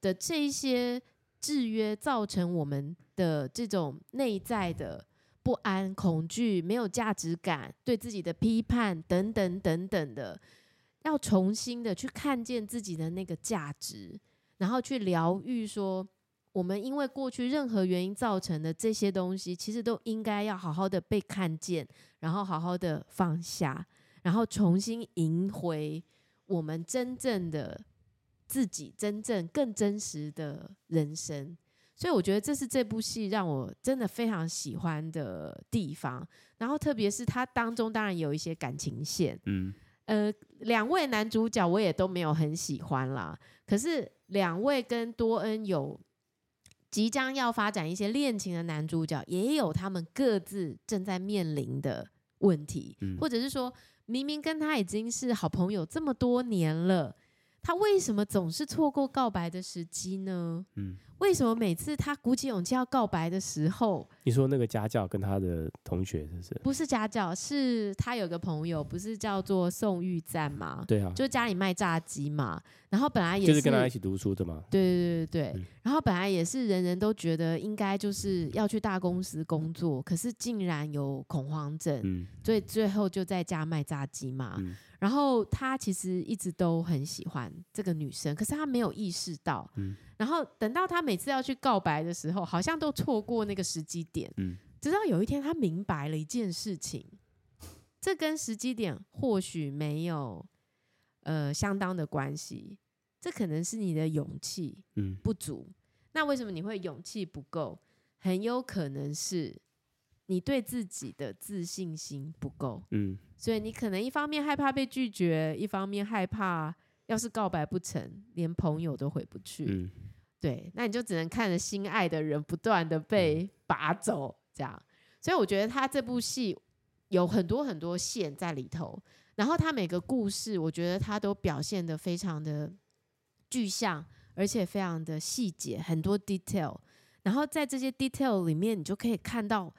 [0.00, 1.00] 的这一些
[1.40, 5.06] 制约，造成我们的这种内在的。
[5.44, 10.40] 不安、恐惧、没有价值感、对自己的批判等等等等的，
[11.02, 14.18] 要重新的去看见自己的那个价值，
[14.64, 15.66] 然后去疗愈。
[15.66, 16.06] 说
[16.52, 21.86] 我们因为过去任何原因造成的这些东西，其实都应该要好好的被看见，
[22.20, 23.86] 然后好好的放下，
[24.22, 26.02] 然后重新赢回
[26.46, 27.78] 我们真正的
[28.46, 31.54] 自己，真正更真实的人生。
[31.96, 36.26] 所以我觉得这是这部戏让我真的非常喜欢的地方。
[36.58, 39.74] 然后特别是它当中当然有一些感情线，嗯，
[40.06, 43.38] 呃，两位男主角我也都没有很喜欢啦。
[43.66, 46.00] 可是两位跟多恩有
[46.90, 52.08] 即将要发展一些恋情的男主角，也有他们各自正在面临的
[52.38, 53.72] 问题，嗯，或者是说
[54.06, 57.16] 明明跟他已经是好朋友这么多年了，
[57.62, 60.64] 他为什么总是错过告白的时机呢？
[60.76, 60.96] 嗯。
[61.18, 66.60] 为什么每次他鼓起勇气要告白的时候，你说那个家教跟他的同学是不是？
[66.62, 70.84] 不是家教，是他有个朋友，不是叫做宋玉赞吗？
[70.86, 72.60] 对啊，就家里卖炸鸡嘛。
[72.90, 74.62] 然后本来也是就是跟他一起读书的嘛。
[74.70, 75.60] 对对对对对。
[75.60, 84.56] 嗯、然后本来也是人人都觉得应该就是要去大公司工作，可是竟然有恐慌症，嗯、所以最后就在家卖炸鸡嘛。
[84.58, 89.70] 嗯然后他其实一直都很喜欢这个女生，可是他没有意识到。
[89.76, 89.94] 嗯。
[90.16, 94.32] 然后等到他每次要去告白的时候，好像都错过那个时机点。
[94.38, 94.56] 嗯。
[94.80, 97.06] 直到有一天，他明白了一件事情，
[98.00, 100.42] 这跟时机点或许没有
[101.24, 102.78] 呃相当的关系，
[103.20, 105.66] 这可能是你的勇气嗯不足。
[105.68, 105.74] 嗯。
[106.14, 107.78] 那为什么你会勇气不够？
[108.16, 109.60] 很有可能是。
[110.26, 116.74] 你对自己的自信心不够，嗯，所以你可能一方面害怕被拒绝，一方面害怕
[117.06, 119.90] 要是告白不成，连朋友都回不去，嗯，
[120.40, 124.82] 对，那你就只能看着心爱的人不断的被拔走，这样。
[125.20, 126.58] 所以我觉得他这部戏
[127.08, 128.98] 有很多很多线在里头，
[129.34, 132.72] 然后他每个故事，我觉得他都表现的非常的
[133.50, 134.02] 具象，
[134.34, 136.78] 而且非常的细节，很多 detail，
[137.24, 139.70] 然后在这些 detail 里面，你就可以看到。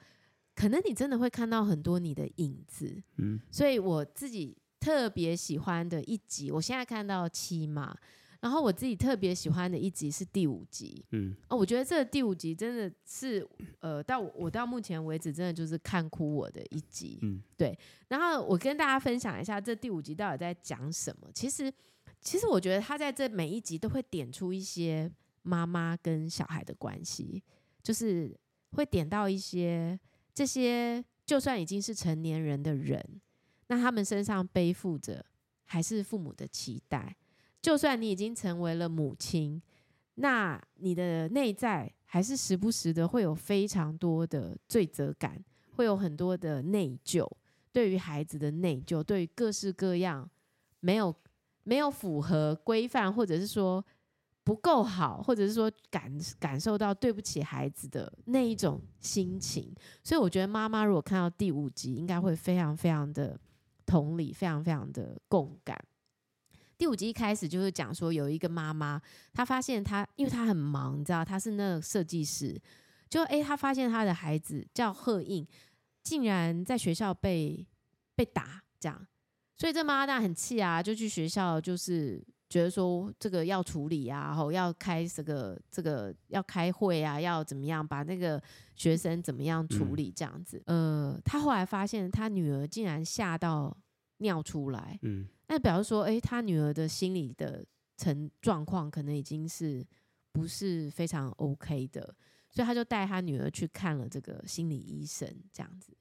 [0.56, 7.94] 可能你真的会看到很多你的影子，嗯，所以我自己特别喜欢的一集，我现在看到七嘛，
[8.40, 13.46] 然后我自己特别喜欢的一集是第五集，嗯，哦，我觉得这第五集真的是，
[13.80, 21.28] 呃，到我到目前为止真的就是看哭我的一集，嗯，对，然后我跟大家分享一下这第五集到底在讲什么。
[21.34, 21.70] 其实，
[22.22, 27.42] 其实我觉得他在这每一集都会点出一些妈妈跟小孩的关系，
[27.82, 28.34] 就是
[28.70, 30.00] 会点到一些。
[30.36, 33.02] 这些就算已经是成年人的人，
[33.68, 35.24] 那他们身上背负着
[35.64, 37.16] 还是父母的期待。
[37.62, 39.62] 就算你已经成为了母亲，
[40.16, 47.26] 那你的内在还是时不时的会有非常多的罪责感，会有很多的内疚，
[47.72, 50.28] 对于孩子的内疚，对于各式各样
[50.80, 51.16] 没有
[51.62, 53.82] 没有符合规范，或者是说。
[54.46, 63.36] 不够好，或者是说感感受到对不起孩子的那一种心情，所以我觉得妈妈如果看到第五集，应该会非常非常的
[63.84, 65.76] 同理，非常非常的共感。
[66.78, 72.56] 第五集一开始就是讲说，有一个妈妈，她发现她，因为她很忙，你知道，她是那个设计师，
[73.10, 75.44] 就诶，她发现她的孩子叫贺应，
[76.04, 77.66] 竟然在学校被
[78.14, 79.04] 被打，这样，
[79.56, 82.24] 所以这妈妈当然很气啊，就去学校就是。
[82.48, 88.40] 觉得说这个要处理啊，然后要开这个这个要开会啊，要怎么样把那个
[88.76, 90.62] 学生怎么样处理这样子。
[90.66, 93.76] 嗯、呃，他后来发现他女儿竟然吓到
[94.18, 94.96] 尿出来。
[95.02, 99.84] 嗯，那表示说，哎，他女儿的心理的成状况可能已经是
[100.30, 102.14] 不是非常 OK 的，
[102.48, 105.92] 所以他就带他女儿去看了这个心理医生这样子。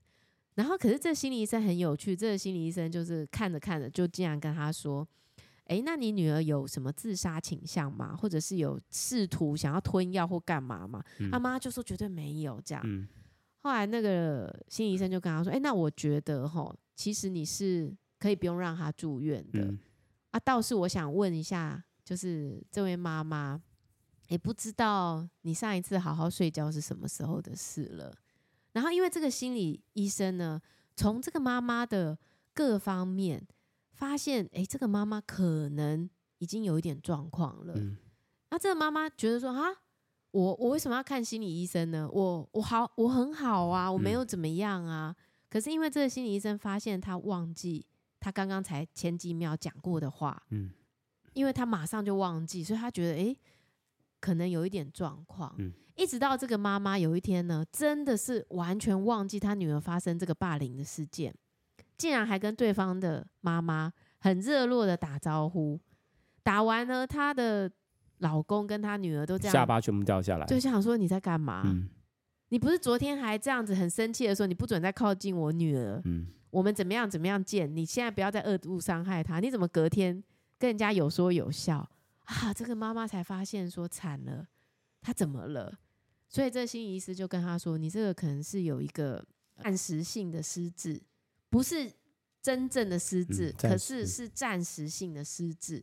[0.54, 5.08] 然后，可是这心理医生很有趣，这个心理医生就是看着看着就竟然跟他说。
[5.66, 8.16] 诶，那你女儿有什么自杀倾向吗？
[8.16, 11.04] 或者是有试图想要吞药或干嘛吗？
[11.32, 12.84] 他妈就说绝对没有这样。
[12.86, 13.08] 嗯、
[13.62, 19.60] 后来那个心理医生就跟他说：“诶，那我觉得哈，其实你是可以不用让她住院的。
[19.62, 19.80] 嗯、
[20.32, 23.60] 啊，倒是我想问一下，就是这位妈妈，
[24.28, 28.14] 也不知道你上一次好好睡觉是什么时候的事了？
[28.74, 30.62] 然后因为这个心理医生呢，
[30.96, 32.16] 从这个妈妈的
[32.54, 33.42] 各方面
[33.96, 37.74] 发现，哎，这个妈妈可能已经有一点状况了。
[37.78, 37.98] 嗯、
[38.52, 39.64] 那这个妈妈觉得说啊，
[40.32, 42.08] 我我为什么要看心理医生呢？
[42.12, 45.16] 我我好，我很好啊，我没有怎么样啊。
[45.18, 47.86] 嗯、可是因为这个心理医生发现他忘记
[48.20, 50.72] 他刚刚才前几秒讲过的话，嗯，
[51.34, 53.36] 因为他马上就忘记，所以他觉得哎，
[54.20, 55.56] 可能有一点状况。
[55.58, 61.34] 嗯一直到这个妈妈有一天呢，真的是完全忘记她女儿发生这个霸凌的事件，
[61.98, 65.80] 竟然还跟对方的妈妈很热络的打招呼。
[66.44, 67.72] 打完呢，她的
[68.20, 71.64] 老公跟她女儿都这样，下巴全部掉下来，就想说你在干嘛？
[71.66, 71.90] 嗯、
[72.50, 76.02] 你不是昨天还这样子很生气的说你不准再靠近我女儿？
[76.06, 77.76] 嗯、我们怎么样怎么样见？
[77.76, 80.24] 你现在不要再恶毒伤害她，你怎么隔天
[80.60, 81.90] 跟人家有说有笑
[82.26, 82.54] 啊？
[82.54, 84.48] 这个妈妈才发现说惨了，
[85.02, 85.80] 她怎么了？
[86.28, 89.26] 所以这心理医师就跟她说：“你这个可能是有一个
[89.64, 91.02] 暂时性的失智，
[91.56, 91.90] 不是
[92.42, 95.82] 真正的失智，嗯、可是是暂时性的失智。”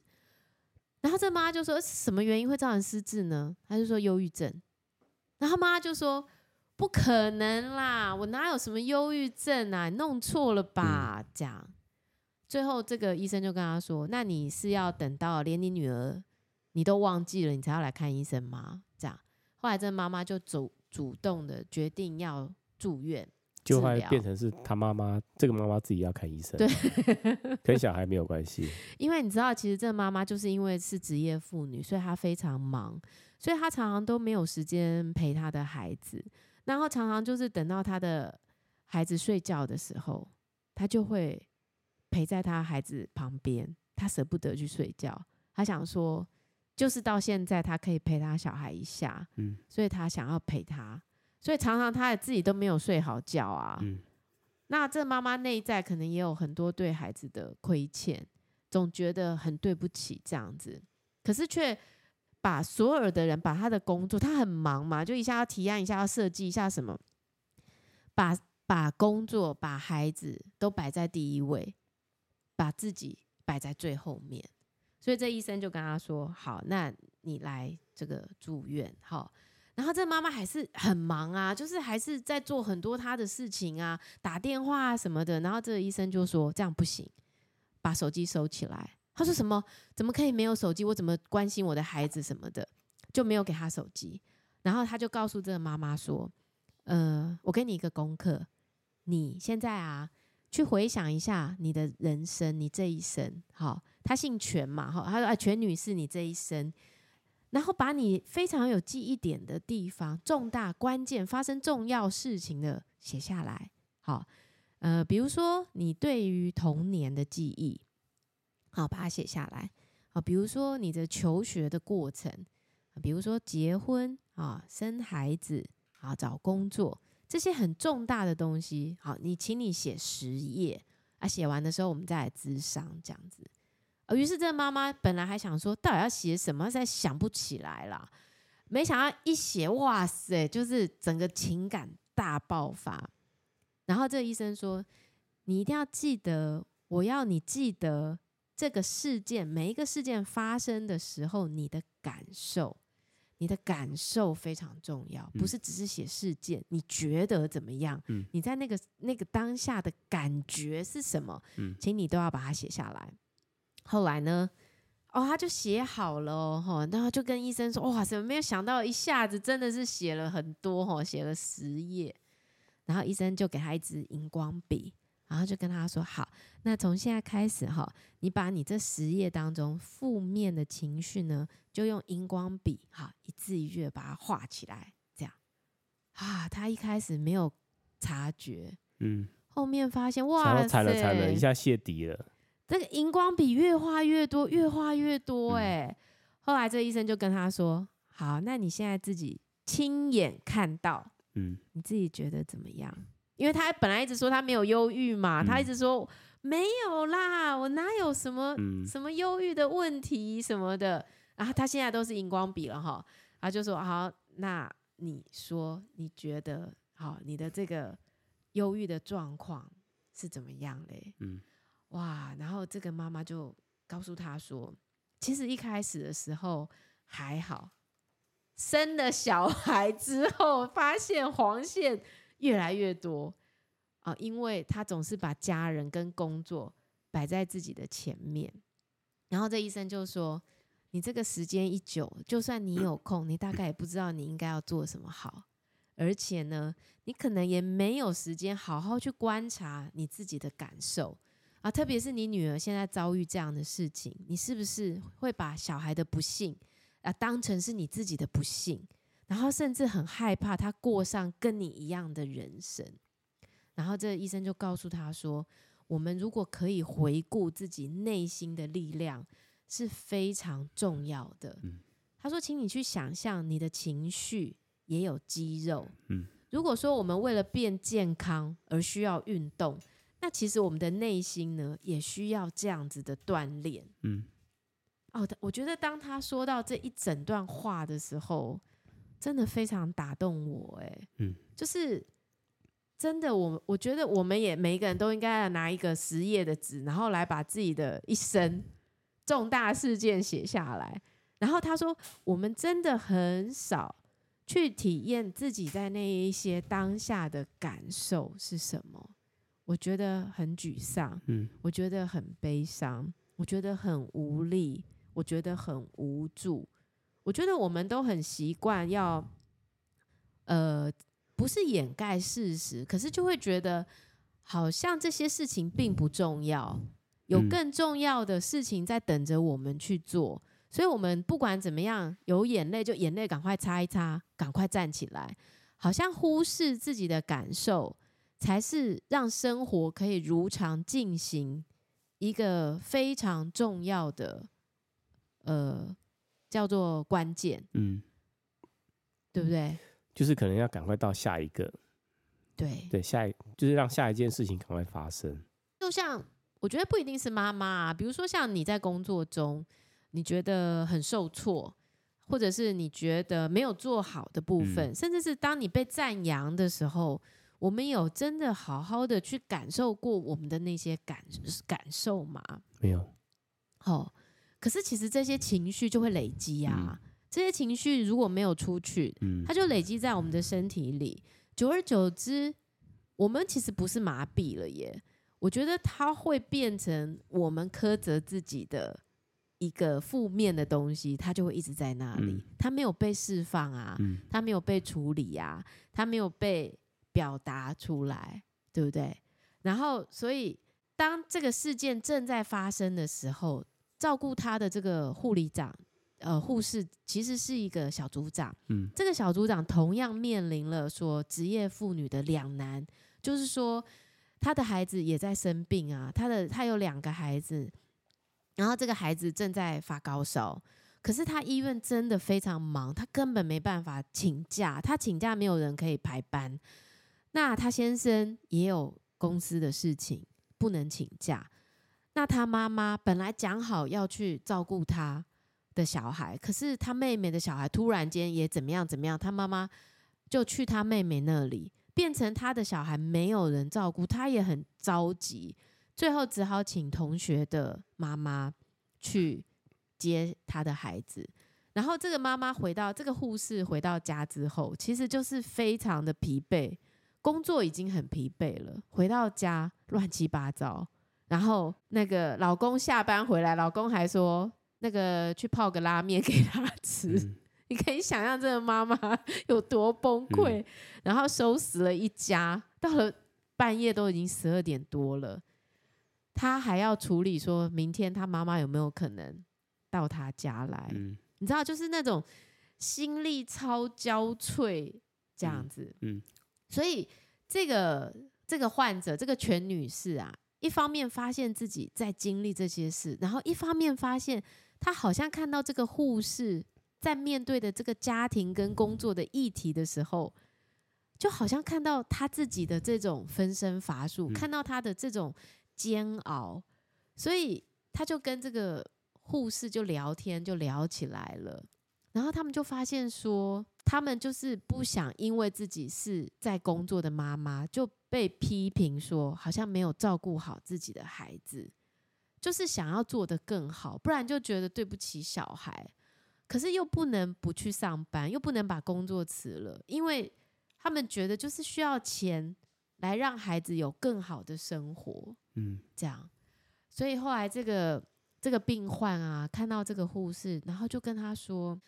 [1.00, 4.52] 然后这妈妈就说：“什么原因会造成失智呢？”他就说：“忧郁症。”
[5.40, 6.28] 然后妈妈就说
[6.76, 9.88] ：“不可能啦，我哪有什么忧郁症啊？
[9.88, 11.66] 你弄错了吧？”这样，
[12.46, 16.22] 最后这个医生就跟他说：“那你是要等到连你女儿
[16.72, 19.18] 你都忘记了，你才要来看医生吗？”这样。
[19.62, 23.26] 后来，这妈妈就主主动的决定要住院，
[23.64, 26.68] 就会变成是他妈妈，这个妈妈自己要看医生，对，
[27.62, 28.68] 跟小孩没有关系。
[28.98, 33.00] 因为你知道，其实这妈妈就是因为是职业妇女，所以她非常忙，
[33.38, 36.24] 所以她常常都没有时间陪她的孩子，
[36.64, 38.38] 然后常常就是等到她的
[38.86, 40.28] 孩子睡觉的时候，
[40.74, 41.40] 她就会
[42.10, 46.26] 陪在她孩子旁边，她舍不得去睡觉，她想说。
[46.74, 51.00] 就是到现在，她可以陪她小孩一下，嗯，所以她想要陪他，
[51.42, 53.98] 所以常常他也自己都没有睡好觉啊，嗯，
[54.68, 58.24] 那这妈妈内在可能也有很多对孩子的亏欠，
[58.70, 60.80] 总觉得很对不起这样子，
[61.24, 61.76] 可是却
[62.40, 66.96] 把所有的人把他的工作，他很忙嘛，就一下要提案，一下要设计一下什么，
[68.14, 71.74] 把把工作把孩子都摆在第一位，
[72.54, 74.42] 把自己摆在最后面。
[75.00, 79.32] 所以这医生就跟他说：“好，那你来这个住院，好。
[79.74, 85.40] 然后这妈妈还是很忙啊，就是还是在做很多她的事情啊，打电话啊什么的。
[85.40, 87.08] 然后这个医生就说：这样不行，
[87.80, 88.90] 把手机收起来。
[89.14, 89.62] 他说什么？
[89.94, 90.84] 怎么可以没有手机？
[90.84, 92.66] 我怎么关心我的孩子什么的？
[93.12, 94.20] 就没有给他手机。
[94.62, 96.30] 然后他就告诉这个妈妈说：
[96.84, 98.46] 呃，我给你一个功课，
[99.04, 100.10] 你现在啊，
[100.50, 106.72] 去回想一下你的人生，你这一生，好。”他姓全嘛，哈，他说啊，全女士，你这一生，
[107.52, 114.26] 然后把你非常有记忆点的地方、重大关键发生重要事情的写下来，好，
[114.78, 117.78] 呃，比如说你对于童年的记忆，
[118.70, 119.70] 好，把它写下来，
[120.12, 122.32] 好，比如说你的求学的过程，
[123.02, 125.62] 比如说结婚啊、生孩子
[126.00, 130.82] 啊、找工作这些很重大的东西，好，你请你写十页
[131.18, 133.46] 啊，写完的时候我们再来咨商这样子。
[134.14, 138.10] 于是这妈妈本来还想说，到底要写什么，再想不起来了。
[138.68, 143.10] 没想到一写，哇塞，就是整个情感大爆发。
[143.86, 144.82] 然后这个医生说
[145.44, 148.18] ：“你一定要记得，我要你记得
[148.56, 152.76] 这个事件，每一个事件发生的时候，你的感受，
[153.38, 158.00] 你的感受非常重要，不是只是写事件，你觉得怎么样？
[158.30, 161.42] 你在那个那个当下的感觉是什么？
[161.78, 163.12] 请你都要把它写下来。”
[163.84, 164.48] 后来呢？
[165.12, 172.16] 哦，他就写好了哦，然后就跟医生说：“哇，怎么没有想到，一下子真的是写了很多哦，写了十页。”
[172.86, 174.94] 然后医生就给他一支荧光笔，
[175.28, 176.26] 然后就跟他说：“好，
[176.62, 177.86] 那从现在开始哈，
[178.20, 184.94] 你把你这十页当中负面的情绪呢，就用荧光笔哈，一字一句把它画起来。
[185.14, 185.34] 这样
[186.14, 187.52] 啊，他一开始没有
[188.00, 192.28] 察觉，嗯，后面发现哇，踩了踩了，一下泄底了。”
[192.72, 195.96] 这个荧光笔越画越多，越画越多，哎、嗯。
[196.40, 202.90] 后来这医生就跟他说：“好，那你现在自己亲眼看到，嗯，你自己觉得怎么样？
[203.36, 206.08] 因为他本来一直说他没有忧郁嘛，嗯、他一直说
[206.40, 211.04] 没有啦，我哪有什么、嗯、什么忧郁的问题什么的。
[211.36, 213.04] 然后他现在都是荧光笔了哈，
[213.38, 217.98] 他就说好，那你说你觉得好，你的这个
[218.52, 219.70] 忧郁的状况
[220.14, 221.12] 是怎么样嘞？
[221.18, 221.38] 嗯。”
[221.92, 223.54] 哇，然后这个妈妈就
[223.86, 224.74] 告诉他说，
[225.20, 226.68] 其实一开始的时候
[227.06, 227.70] 还好，
[228.56, 232.02] 生了小孩之后发现黄线
[232.38, 233.32] 越来越多
[234.00, 236.74] 啊，因为他总是把家人跟工作
[237.10, 238.52] 摆在自己的前面。
[239.28, 240.42] 然后这医生就说
[240.92, 245.44] ：“你这个时间一久，就算你有空，你大概也不知道你应该要做什么好。
[245.96, 246.74] 而且呢，
[247.04, 251.16] 你可能也没有时间好好去观察你自己的感受
[251.62, 251.70] 啊。
[251.70, 256.54] 特别是你女儿现在遭遇这样的事情，你是不是会把小孩的不幸
[257.00, 258.86] 啊当成是你自己的不幸？
[259.26, 262.86] 然后甚至很害怕他过上跟你一样的人生。
[263.74, 265.46] 然后这个医生就告诉他说。”
[265.88, 269.26] 我们如果可以回顾自己内心的力量，
[269.68, 271.58] 是非常重要的。
[272.18, 275.86] 他说：“请你去想象，你的情绪也有肌肉。
[276.48, 279.78] 如果说我们为了变健康而需要运动，
[280.22, 284.24] 那其实我们的内心呢，也需要这样子的锻炼。”嗯，
[285.12, 288.58] 哦，我觉得当他说到这一整段话的时候，
[289.20, 290.78] 真的非常打动我。
[290.80, 292.02] 哎，嗯，就是。
[292.98, 298.62] 真的，我我觉得我们也每一个人都应该要拿一个十页的纸，然后来把自己的一生
[299.26, 301.02] 重大事件写下来。
[301.40, 303.96] 然后他说，我们真的很少
[304.46, 309.10] 去体验自己在那一些当下的感受是什么。
[309.72, 316.68] 我觉得很沮丧，嗯，我觉得很悲伤，我觉得很无力，我觉得很无助。
[317.22, 319.26] 我觉得我们都很习惯要，
[320.44, 320.92] 呃。
[321.34, 323.84] 不是掩盖事实，可是就会觉得
[324.42, 326.78] 好像这些事情并不重要，
[327.26, 330.40] 有更重要的事情在等着我们去做。
[330.70, 335.36] 所以，我们不管怎么样，有眼泪就眼泪赶快擦一擦，赶快站起来。
[335.78, 337.96] 好像忽视自己的感受，
[338.42, 341.64] 才是让生活可以如常进行
[342.18, 344.44] 一个非常重要的，
[345.44, 345.96] 呃，
[346.50, 347.64] 叫做关键。
[347.74, 348.02] 嗯，
[349.32, 349.78] 对不对？
[350.12, 351.72] 就是可能要赶快到下一个，
[352.56, 355.40] 对对，下一就是让下一件事情赶快发生。
[355.78, 356.20] 就像
[356.58, 359.64] 我觉得不一定是妈妈啊，比如说像你在工作中，
[360.10, 361.72] 你觉得很受挫，
[362.26, 367.22] 或者是你觉得没有做好的部分，嗯、甚至是当你被赞扬的时候，
[367.62, 371.24] 我们有真的好好的去感受过我们的那些感
[371.64, 372.42] 感受吗？
[372.80, 373.14] 没有。
[373.84, 374.12] 哦，
[374.58, 376.98] 可是其实这些情绪就会累积啊。
[377.00, 379.14] 嗯这些情绪如果没有出去，
[379.46, 381.22] 它就累积在我们的身体里，
[381.56, 382.54] 久而久之，
[383.16, 385.02] 我们其实不是麻痹了耶。
[385.38, 389.00] 我觉得它会变成我们苛责自己的
[389.60, 393.96] 一个负面的东西，它就会一直在那里，它没有被释放啊，
[394.28, 396.78] 它没有被处理啊，它没有被
[397.12, 399.16] 表达出来，对不对？
[399.62, 400.58] 然后，所以
[400.96, 403.64] 当这个事件正在发生的时候，
[403.98, 405.74] 照顾他的这个护理长。
[406.24, 412.86] 呃，护士其实是一个小组长，嗯，这个小组长同样面临了说职业妇女的两难，
[413.20, 413.84] 就是说
[414.40, 417.68] 他的孩子也在生病啊，他的他有两个孩子，
[418.54, 420.62] 然后这个孩子正在发高烧，
[421.02, 426.56] 可是他医院真的非常忙，他根本没办法请假，他请假没有人可以排班，
[427.32, 430.24] 那他先生也有公司的事情
[430.56, 431.50] 不能请假，
[432.14, 435.24] 那他妈妈本来讲好要去照顾他。
[435.74, 439.66] 的小孩，可是他妹妹的小孩突然间也怎么样怎么样，他妈妈
[440.28, 445.56] 就去他妹妹那里，变成他的小孩没有人照顾，他也很着急，
[445.96, 448.52] 最后只好请同学的妈妈
[449.00, 449.42] 去
[449.98, 451.26] 接他的孩子。
[451.72, 456.76] 然后这个妈妈回到这个护士回到家之后，其实就是非常的疲惫，
[457.22, 460.86] 工作已经很疲惫了，回到家乱七八糟。
[461.28, 464.52] 然后那个老公下班回来，老公还说。
[464.84, 467.36] 那个去泡个拉面给他吃，嗯、
[467.70, 468.98] 你可以想象这个妈妈
[469.46, 470.60] 有多崩溃。
[470.60, 470.64] 嗯、
[471.04, 473.14] 然后收拾了一家，到了
[473.56, 475.40] 半夜都已经十二点多了，
[476.34, 479.32] 他还要处理说明天他妈妈有没有可能
[479.88, 480.88] 到他家来。
[480.90, 482.20] 嗯、你知道，就是那种
[482.80, 484.92] 心力超交瘁
[485.36, 485.94] 这样子。
[486.00, 486.22] 嗯嗯、
[486.72, 487.08] 所以
[487.46, 488.12] 这个
[488.48, 494.42] 这个患者，这个全女士啊，一方面发现自己在经历这些事，然后一方面发现。
[494.84, 496.60] 她好像看到这个护士
[496.98, 500.34] 在面对的这个家庭跟工作的议题的时候，
[501.16, 505.32] 就好像看到她自己的这种分身乏术，看到她的这种
[505.76, 506.60] 煎熬，
[507.14, 507.62] 所以
[507.92, 508.84] 她就跟这个
[509.22, 511.64] 护士就聊天，就聊起来了。
[512.12, 521.70] 然后他们就发现说，他们就是不想因为自己是在工作的妈妈就被批评说，好像没有照顾好自己的孩子。
[522.40, 525.88] 就是想要做得更好，不然就觉得对不起小孩，
[526.48, 530.32] 可是又不能不去上班，又不能把工作辞了，因为
[530.76, 532.56] 他们觉得就是需要钱
[532.96, 536.28] 来让孩子有更好的生活，嗯，这样。
[536.90, 538.02] 所以后来这个
[538.40, 541.80] 这个病患啊，看到这个护士，然后就跟他说，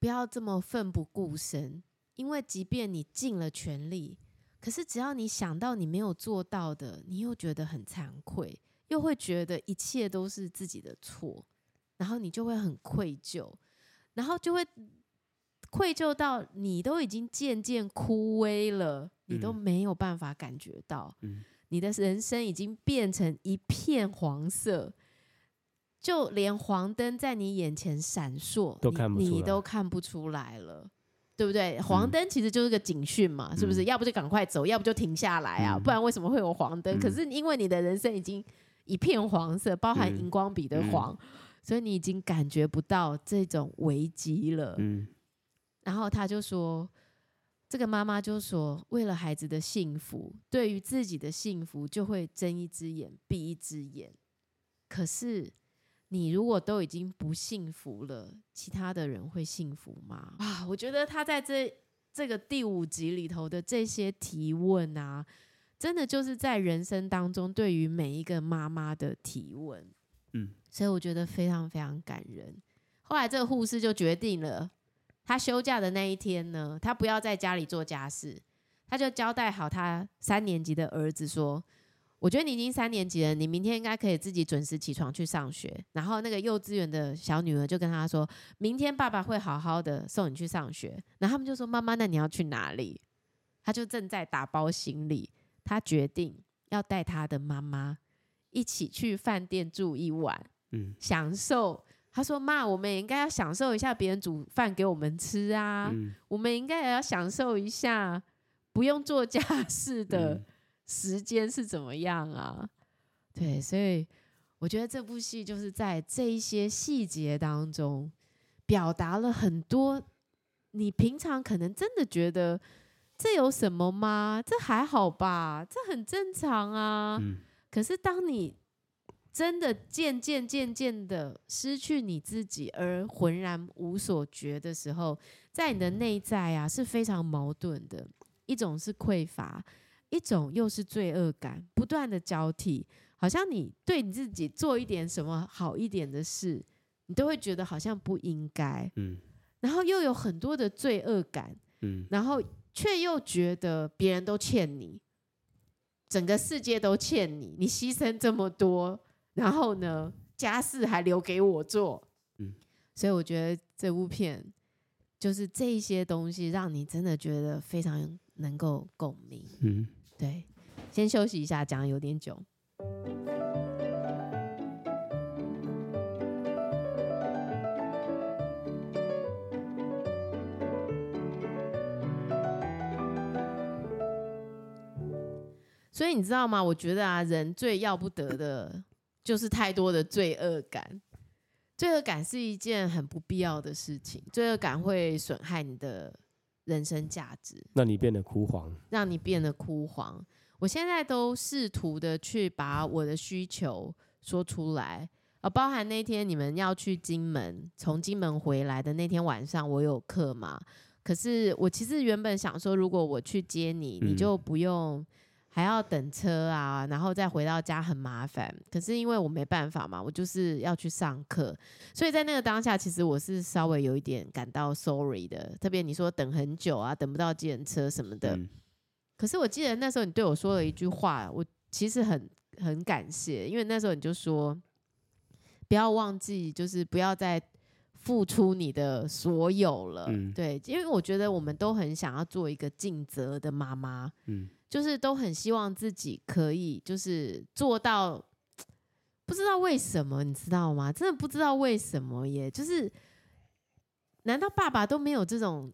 [0.00, 1.80] 不要这么奋不顾身，
[2.16, 4.18] 因为即便你尽了全力，
[4.60, 11.44] 可是只要你想到你没有做到的，你又觉得很惭愧，又会觉得一切都是自己的错，
[11.98, 13.52] 然后你就会很愧疚，
[14.14, 14.66] 然后就会。
[15.68, 24.92] 愧疚到你都已经渐渐枯萎了，你都没有办法感觉到，嗯、你的人生已经变成一片黄色，
[26.00, 30.90] 就连黄灯在你眼前闪烁，都看不出来，你，你都看不出来了，
[31.36, 31.80] 对不对？
[31.80, 33.84] 黄灯其实就是个警讯嘛，嗯、是不是？
[33.84, 36.96] 要不就赶快走，要不就停下来啊，嗯、不然为什么会有黄灯？
[36.96, 38.44] 嗯、可是因为你的人生已经
[38.84, 41.28] 一片黄色，包含荧光笔的黄，嗯、
[41.62, 44.74] 所以你已经感觉不到这种危机了。
[44.78, 45.06] 嗯
[45.84, 46.88] 然后他就说，
[47.66, 54.12] 这个妈妈就说，为了孩子的幸福，对于自己的幸福就会睁一只眼闭一只眼。
[54.88, 55.50] 可是
[56.12, 60.34] 你如果都已经不幸福了，其他的人会幸福吗？
[60.38, 61.72] 啊，我觉得他在这
[62.12, 65.24] 这个第五集里头的这些提问啊，
[65.78, 69.86] 真的就是在人生当中对于每一个妈妈的提问。
[70.32, 72.54] 嗯，所以我觉得非常非常感人。
[73.02, 74.70] 后来这个护士就决定了。
[75.24, 78.36] 他休假的那一天呢，他不要在家里做家事，
[78.88, 81.62] 他就交代好他三年级的儿子说
[82.20, 93.00] ：“我觉得你已经三年级了，你明天应该可以自己准时起床去上学。”然后那个幼稚园的小女儿就跟他说：“明天爸爸会好好的送你去上学。”然后他们就说：“妈妈，那你要去哪里？”
[93.64, 95.28] 他就正在打包行李，
[95.64, 97.98] 他决定要带他的妈妈
[98.50, 100.38] 一起去饭店住一晚，
[100.72, 101.84] 嗯，享受。
[102.12, 105.88] 他说：“妈，我们也应该要享受一下别人煮饭给我们吃啊！
[105.92, 108.20] 嗯、我们应该也要享受一下
[108.72, 110.42] 不用做家事的
[110.90, 112.68] 时间是怎么样啊？”
[113.32, 114.04] 对，所以
[114.58, 118.10] 我觉得这部戏就是在这一些细节当中
[118.66, 120.02] 表达了很多。
[120.72, 122.60] 你平常可能真的觉得
[123.16, 124.42] 这有什么吗？
[124.44, 127.18] 这还好吧，这很正常啊。
[127.20, 127.38] 嗯、
[127.70, 128.54] 可是当你
[129.32, 135.18] 真的渐渐渐渐的失去你自己而浑然无所觉的时候，
[135.52, 138.06] 在你的内在啊是非常矛盾的，
[138.46, 139.64] 一种是匮乏，
[140.10, 142.86] 一种又是罪恶感，不断的交替，
[143.16, 146.62] 好像你对你自己做一点什么好一点的事，
[147.06, 149.16] 你都会觉得好像不应该，嗯，
[149.60, 152.42] 然后又有很多的罪恶感，嗯，然后
[152.72, 155.00] 却又觉得别人都欠你，
[156.08, 158.98] 整个世界都欠你，你牺牲这么多。
[159.34, 162.02] 然后呢，家事还留给我做，
[162.38, 162.52] 嗯，
[162.94, 164.44] 所以我觉得这部片
[165.20, 169.86] 就是这一些东西，让你真的觉得非常能够共鸣，嗯，
[170.20, 170.44] 对。
[170.92, 172.38] 先休息一下，讲的有点久。
[185.90, 186.62] 所以你知道吗？
[186.62, 188.84] 我觉得啊，人最要不得的。
[189.22, 191.00] 就是太多的罪恶感，
[191.76, 196.12] 罪恶感是一件很不必要的事情，罪恶感会损害你的
[196.70, 200.24] 人生价值，让你变得枯黄，让你变得枯黄。
[200.60, 205.08] 我现在都试图的去把我的需求说出来，
[205.40, 210.60] 啊，包含那天你们要去金门，从金门回来的那天晚上，我有课嘛？
[211.02, 215.04] 可是我其实原本想说，如果我去接你，你就不用。
[215.52, 218.54] 还要等车啊，然后再回到家很麻烦。
[218.70, 221.52] 可是因为我没办法嘛，我就是要去上课，
[221.92, 225.52] 所以在那个当下，其实我是稍微有一点感到 sorry 的。
[225.60, 228.36] 特别你说等很久啊，等不到计程车什么的。
[228.36, 228.48] 嗯、
[229.18, 234.56] 可是我记得那时候你对我说了一句话，我其实很很感谢，因为那时候你就说
[235.66, 237.42] 不要忘记，就是不要再
[237.94, 240.06] 付出你的所有了。
[240.10, 244.08] 嗯、对，因为我觉得我们都很想要做一个尽责的妈妈。
[244.26, 244.48] 嗯。
[244.70, 248.24] 就是都很希望自己可以，就是做到，
[249.26, 250.92] 不知道为什么，你知道吗？
[250.92, 252.48] 真的不知道为什么耶。
[252.48, 252.90] 就是，
[254.22, 255.72] 难道爸爸都没有这种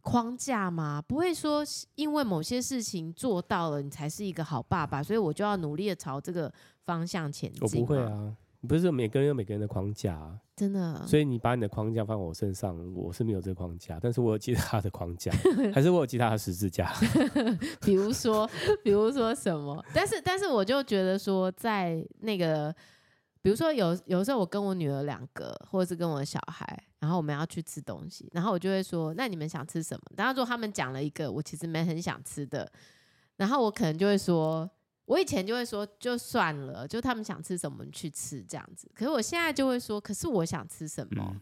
[0.00, 1.00] 框架吗？
[1.00, 1.64] 不会说
[1.94, 6.52] 因为某些事情做到了，你才是一个好爸爸，所以我就要努力的朝这个
[6.84, 7.62] 方向前进。
[7.62, 8.36] 我不会啊。
[8.68, 11.04] 不是每个人有每个人的框架啊，真的。
[11.06, 15.32] 所以你把你的框架放我身上，我是没有这个框架，但是我有其他的框架，
[15.74, 16.92] 还是我有其他的十字架。
[17.84, 18.48] 比如说，
[18.84, 19.84] 比如说什么？
[19.92, 22.74] 但是，但是我就觉得说，在那个，
[23.42, 26.64] 比如说有有时候我跟我女儿两个，或者是跟我的小孩，
[27.00, 30.02] 然后我们要去吃东西，然后我就会说，那你们想吃什么？
[30.16, 32.70] 然后如果他们讲了一个我其实没很想吃的，
[33.36, 34.70] 然后我可能就会说，
[35.12, 38.90] 我以前就会说就算了，就他们想吃什么去吃这样子。
[38.94, 41.22] 可是我现在就会说，可是我想吃什么？
[41.34, 41.40] 嗯、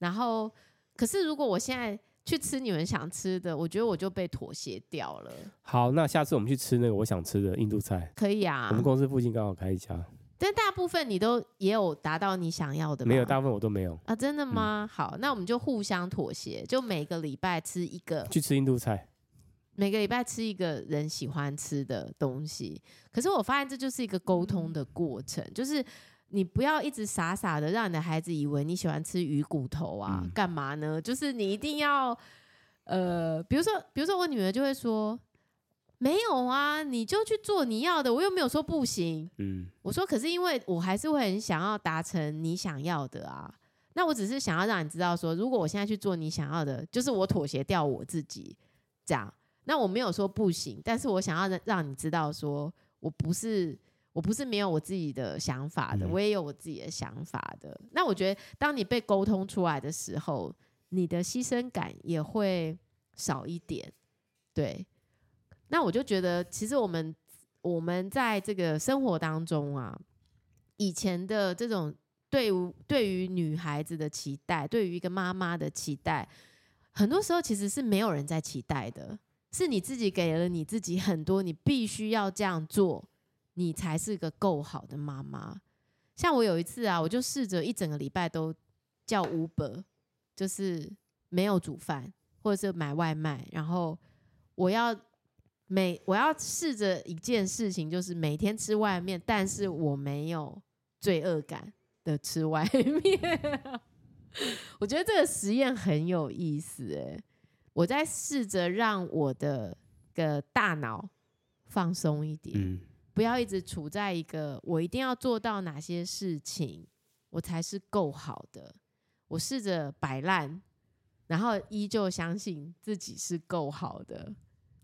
[0.00, 0.50] 然后，
[0.94, 5.32] 可是如果我现在去吃你们想吃的，我觉得我就被妥协掉了。
[5.62, 8.68] 好，那下次我们去吃那个我想吃的印度菜，可以啊。
[8.68, 10.04] 我们公司附近刚好开一家。
[10.38, 13.06] 但大部分你都也有达到你想要的？
[13.06, 14.14] 没有，大部分我都没有啊。
[14.14, 14.84] 真的吗？
[14.84, 19.08] 嗯、好，那我们就互相妥协，就每个礼拜吃一个，去吃印度菜。
[19.76, 22.80] 每个礼拜吃一个人喜欢吃的东西。
[23.12, 25.84] 可是我发现这就是一个沟通的过程，嗯、就是
[26.28, 31.00] 你不要一直傻傻的让你的孩子以为你喜欢吃鱼骨头啊，嗯、干嘛呢？
[31.00, 32.18] 就是你一定要
[32.84, 35.18] 呃，比如说，比如说我女儿就会说。
[35.98, 39.30] 没有啊，你就去做你要的，我又没有说不行。
[39.38, 43.50] 嗯，我说可是因为我还是会很想要达成你想要的啊。
[43.94, 48.54] 那我只是想要让你知道说，如果我现在去做你想要的，就是我妥协掉我自己
[49.06, 49.32] 这样。
[49.68, 53.76] 那我没有说不行，但是我想要让让你知道说，我不是
[54.12, 57.78] 我不是没有我自己的想法的，我也有我自己的想法的。
[57.90, 60.54] 那我觉得当你被沟通出来的时候，
[60.90, 62.78] 你的牺牲感也会
[63.14, 63.92] 少一点，
[64.54, 64.86] 对。
[65.68, 67.14] 那我就觉得，其实我们
[67.60, 70.00] 我们在这个生活当中啊，
[70.76, 71.92] 以前的这种
[72.30, 72.50] 对
[72.86, 76.28] 对于女孩子的期待，对于一个妈妈的期待，
[76.92, 79.18] 很多时候其实是没有人在期待的，
[79.56, 83.02] 是你自己给了你自己很多，你必须要这样做，
[83.54, 85.60] 你才是个够好的妈妈。
[86.14, 88.54] 像我有一次啊，我就试着一整个礼拜都
[89.06, 89.82] 叫 Uber，
[90.34, 90.92] 就是
[91.30, 93.98] 没有煮饭，或者是买外卖，然后
[94.54, 94.94] 我要。
[95.68, 100.62] 每我要试着一件事情，就是每天吃外面，但是我没有
[101.00, 101.72] 罪恶感
[102.04, 103.80] 的吃外面。
[104.78, 107.18] 我觉得这个实验很有意思，哎，
[107.76, 109.76] 我在试着让我的
[110.14, 111.06] 个大脑
[111.66, 112.80] 放松一点，嗯，
[113.12, 116.86] 不要一直处在一个我一定要做到哪些事情，
[117.28, 118.74] 我才是够好的。
[119.28, 120.62] 我试着摆烂，
[121.26, 124.34] 然后依旧相信自己是够好的。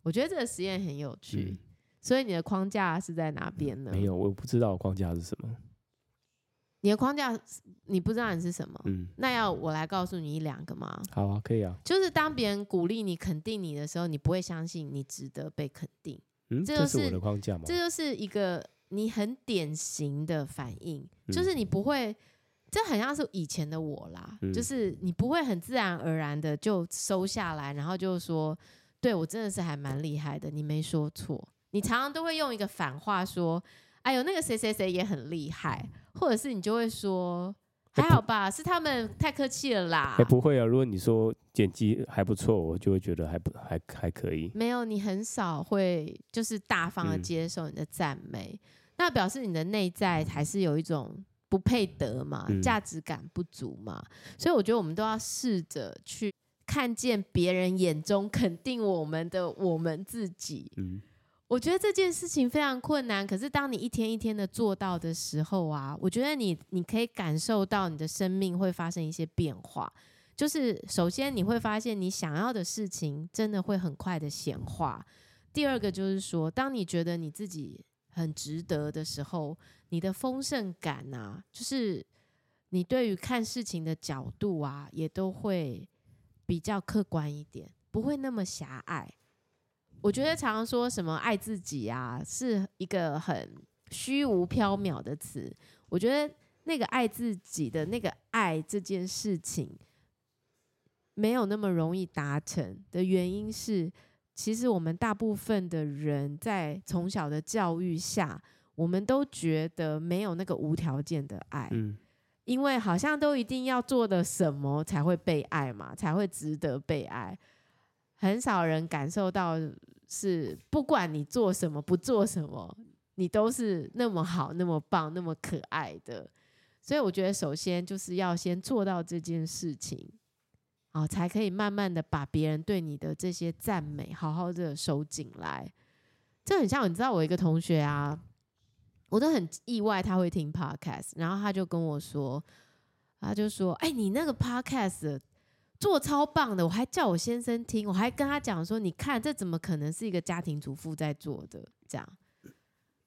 [0.02, 1.58] 我觉得这个实验很有趣，嗯、
[2.02, 3.90] 所以你的框架是在哪边呢？
[3.90, 5.56] 没有，我不知道框架是什么。
[6.82, 7.36] 你的框架
[7.86, 8.80] 你不知道你是什么？
[8.84, 11.02] 嗯，那要我来告诉你一两个吗？
[11.10, 11.74] 好啊，可以啊。
[11.84, 16.20] 就是当别人鼓励你、肯定你的时候，你不会相信你值得被肯定。
[16.50, 17.64] 嗯，这就是我的框架吗？
[17.66, 22.14] 这就是一个你很典型的反应，就是你不会，
[22.70, 28.56] 这很像是以前的我啦，嗯、就是你不会很自然而然的就收下来，然后就说。
[29.00, 31.48] 对，我真的是还蛮厉害的，你没说错。
[31.72, 33.60] 你常常都会用一个反话说
[34.02, 37.54] ：“哎呦，那个谁谁谁也很厉害。”或者是你就会说
[37.92, 44.50] ：“还好吧，是他们太客气了啦。”也不会啊，如果你说剪辑还不错，我就会觉得还不还还可以。
[44.54, 51.16] 没有，你很少会就是大方的接受你的赞美，嗯、那表示你的内在还是有一种
[51.48, 54.02] 不配得嘛，嗯、价值感不足嘛。
[54.38, 56.32] 所以我觉得我们都要试着去。
[56.64, 61.02] 看见别人眼中肯定我们的我们自己，嗯，
[61.52, 63.26] 我觉得这件事情非常困难。
[63.26, 69.92] 可是当你一天一天的做到的时候啊，我觉得你你可以感受到你的生命会发生一些变化。
[70.34, 75.04] 就是首先你会发现你想要的事情真的会很快的显化。
[75.52, 79.54] 第二个就是说，当你觉得你自己很值得的时候，
[79.90, 82.02] 你的丰盛感啊，就是
[82.70, 85.86] 你对于看事情的角度啊，也都会。
[86.44, 89.10] 比较客观一点，不会那么狭隘。
[90.02, 93.54] 我觉得常常说什么爱自己啊，是一个很
[93.90, 95.50] 虚无缥缈的词。
[95.88, 96.34] 我觉得
[96.64, 99.78] 那个爱自己的那个爱这件事情，
[101.14, 103.90] 没有那么容易达成的原因是，
[104.34, 108.42] 其实我们大部分的人在从小的教育下，
[108.74, 111.68] 我们都觉得没有那个无条件的爱。
[111.70, 111.96] 嗯
[112.44, 117.38] 因为好像都一定要做的什么才会被爱嘛，才会值得被爱。
[118.16, 119.54] 很少人感受到
[120.12, 122.76] 是不管你做什么不做什么，
[123.14, 126.30] 你都是那么好、那么棒、那么可爱的。
[126.82, 130.12] 所以我觉得，首先就是要先做到这件事情，
[130.90, 135.72] 啊，才可以慢慢的把别人对你的这些赞美好好的收进来。
[136.44, 138.18] 这很像，你知道，我一个同学啊。
[139.08, 142.42] 我都很意外他会听 podcast，然后他就跟我说，
[143.20, 145.20] 他就说：“哎，你那个 podcast
[145.82, 152.08] 做超棒的，我还叫我先生听，我还跟他讲说，你看这怎么可能是一个家庭主妇在做的这样？”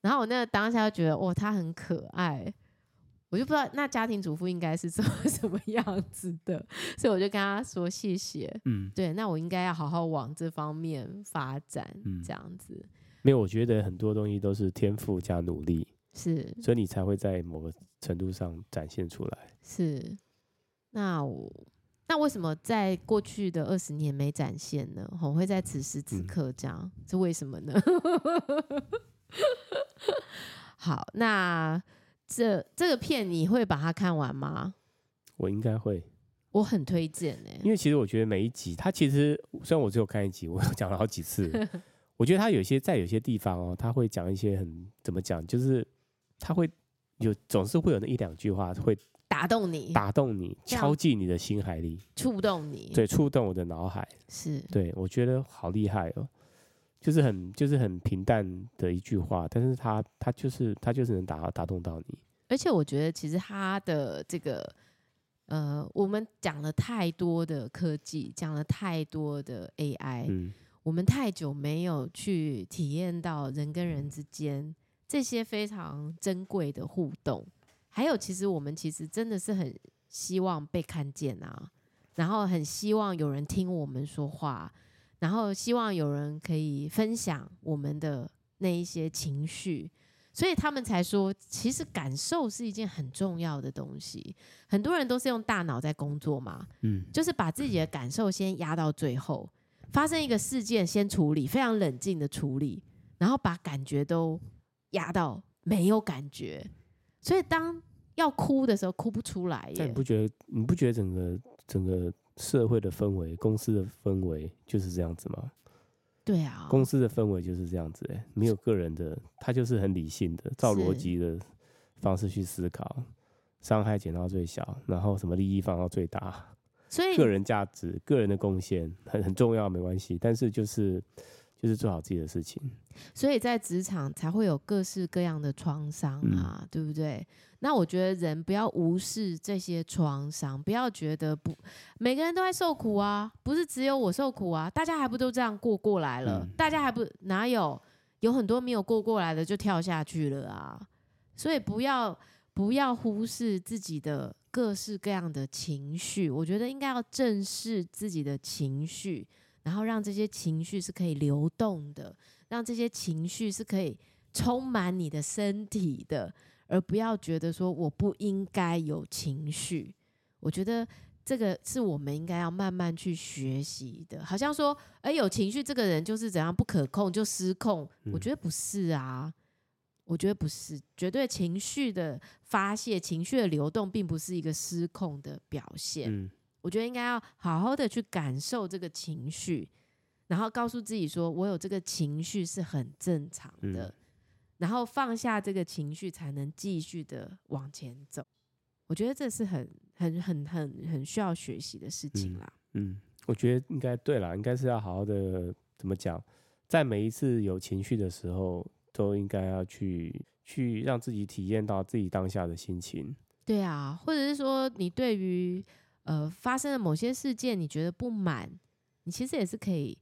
[0.04, 2.54] 然后我那个当下就觉得，哇，他很可爱。
[3.30, 6.66] 我就不知道那家庭主妇应该是什么 什么样子的，
[6.98, 8.54] 所以我就跟他说谢谢。
[8.66, 12.86] 嗯，对，那我应该要好好往这方面发展，嗯，这样子。
[13.22, 17.72] 没有，我觉得很多东西都是天赋加努力，是，所以你才会在某个
[18.02, 19.38] 程度上展现出来。
[19.64, 20.16] 是，
[20.92, 21.52] 那我
[22.08, 25.10] 那为什么在过去的二十年没展现呢？
[25.22, 27.74] 我会在此时此刻这样，是、嗯、为什么呢？
[30.78, 31.82] 好，那。
[32.28, 34.74] 这这个片你会把它看完吗？
[35.38, 36.04] 我应该会，
[36.50, 41.48] 我很推荐哎、欸，因为其实我觉得每一集，它其实虽然我只有看一集，我讲了好几次，
[42.18, 45.88] 我觉得它有些在有些地方哦，他会讲一些很怎么讲，就是
[46.40, 46.68] 他会
[47.20, 48.98] 有总是会有那一两句话会
[49.36, 54.60] 打动你，打动你，敲进你的心海里，触动你，对，触动我的脑海，是。
[54.72, 56.28] 对我觉得好厉害哦。
[57.02, 58.44] 就是很就是很平淡
[58.78, 62.18] 的一句话，但是他他就是他就是能打打动到你。
[62.48, 64.74] 而且我觉得其实他的这个
[65.48, 74.74] 呃，我们讲了太多的科技，讲了太多的 AI，嗯，我们太久没有去体验到人跟人之间
[75.08, 77.46] 这些非常珍贵的互动。
[77.96, 79.74] 还有，其实我们其实真的是很
[80.10, 81.72] 希望被看见啊，
[82.16, 84.70] 然后很希望有人听我们说话。
[85.20, 89.90] 然后希望有人可以分享我们的那一些情绪，
[90.34, 94.36] 所以他们才说，其实感受是一件很重要的东西。
[94.68, 99.50] 很多人都是用大脑在工作嘛，嗯，就是把自己的感受先压到最后，
[99.94, 102.84] 发生一个事件先处理，非常冷静的处理，
[103.18, 104.38] 然后把感觉都
[104.92, 106.70] 压到没有感觉。
[107.26, 107.82] 所以当
[108.16, 109.76] 要哭的时候，哭不出来耶。
[109.78, 110.34] 但你不觉得？
[110.46, 112.14] 你不觉得整个整个？
[112.38, 115.54] 社会的氛围，公司的氛围就是这样子吗？
[116.26, 121.40] 对啊，公司的氛围就是这样子，欸，没有个人的，他就是很理性的，照逻辑的
[122.02, 123.02] 方式去思考，
[123.62, 126.46] 伤害减到最小，然后什么利益放到最大，
[126.90, 131.02] 所以个人价值、个人的贡献很很重要，没关系，但是就是
[131.62, 132.62] 就是做好自己的事情，
[133.14, 137.26] 所以在职场才会有各式各样的创伤啊，嗯，对不对？
[137.60, 141.58] 那我觉得人不要无视这些创伤，不要觉得不
[141.98, 146.46] 每个人都在受苦啊，不是只有我受苦啊，大家还不都这样过过来了？
[146.46, 147.82] 嗯、大家还不哪有
[148.20, 150.80] 有很多没有过过来的就跳下去了啊？
[151.36, 152.16] 所以不要
[152.54, 159.28] 不要忽视自己的各式各样的情绪，我觉得应该要正视自己的情绪，
[159.66, 162.16] 然后让这些情绪是可以流动的，
[162.48, 163.98] 让这些情绪是可以
[164.34, 166.34] 充满你的身体的。
[166.68, 169.94] 而不要觉得说我不应该有情绪，
[170.40, 170.88] 我觉得
[171.24, 174.26] 这个是我们应该要慢慢去学习的。
[174.26, 179.32] 好像说，哎，有情绪这个人就是怎样不可控就失控，我觉得不是啊，
[180.06, 186.32] 我觉得不是，绝对情绪的发泄、情绪的流动，并不是一个失控的表现。
[186.66, 189.70] 我觉得应该要好好的去感受这个情绪，
[190.26, 193.94] 然后告诉自己说，我有这个情绪是很正常的。
[194.58, 198.26] 然后放下这个情绪，才能继续的往前走。
[198.88, 202.52] 我觉得这是很、很、很、很、很需要学习的事情啦。
[202.74, 206.20] 嗯，嗯，我觉得应该对啦，应该是要好好的怎么讲，
[206.68, 213.16] 在每一次有情绪的时候，都应该要去去让自己体验到自己当下的心情。
[213.46, 215.64] 对啊，或者是说，你对于
[216.06, 218.50] 呃发生的某些事件，你觉得不满，
[219.04, 219.96] 你其实也是可以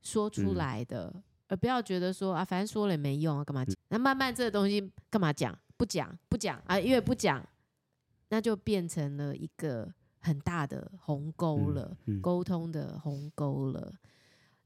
[0.00, 1.12] 说出来的。
[1.14, 3.72] 嗯而不要觉得说啊，反正说了也没用啊，干嘛讲？
[3.86, 5.56] 那慢慢这个东西干嘛讲？
[5.76, 7.40] 不讲不讲啊，因为不讲，
[8.30, 9.88] 那就变成了一个
[10.18, 13.94] 很大的鸿沟了，沟通的鸿沟了。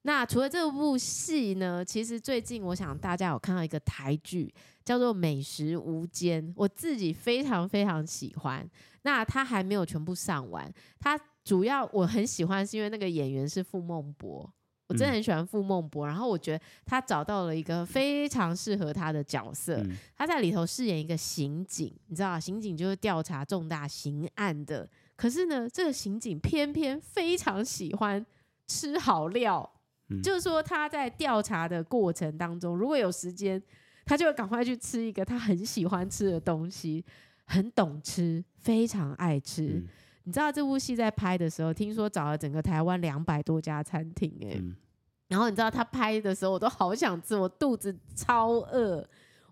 [0.00, 4.50] 那除了这部戏呢，其实最近我想大家有看到一个台剧
[4.90, 8.68] 叫做《美食无间》，我自己非常非常喜欢。
[9.02, 10.68] 那它还没有全部上完，
[10.98, 14.52] 它主要我很喜欢是因为那个演员是傅孟博。
[14.88, 19.76] 我真的很喜欢傅孟柏，然后我觉得他找到了一个非常适合他的角色。
[19.76, 24.90] 嗯、他在里头饰演一个刑警，你知道啊，刑警就是调查重大刑案的。
[25.14, 28.26] 可是呢，这个刑警偏偏非常喜欢
[28.66, 29.70] 吃好料，
[30.08, 33.62] 嗯、就是说他在调查的过程当中，如果有时间，
[34.10, 37.04] 他就会赶快去吃一个他很喜欢吃的东西，
[37.44, 39.62] 很懂吃，非常爱吃。
[39.62, 39.86] 嗯
[40.24, 44.76] 你知道这部戏在拍的时候，听说找了整个台湾两百多家餐厅哎，嗯、
[45.28, 49.04] 然后你知道他拍的时候，我都好想吃，我肚子超饿。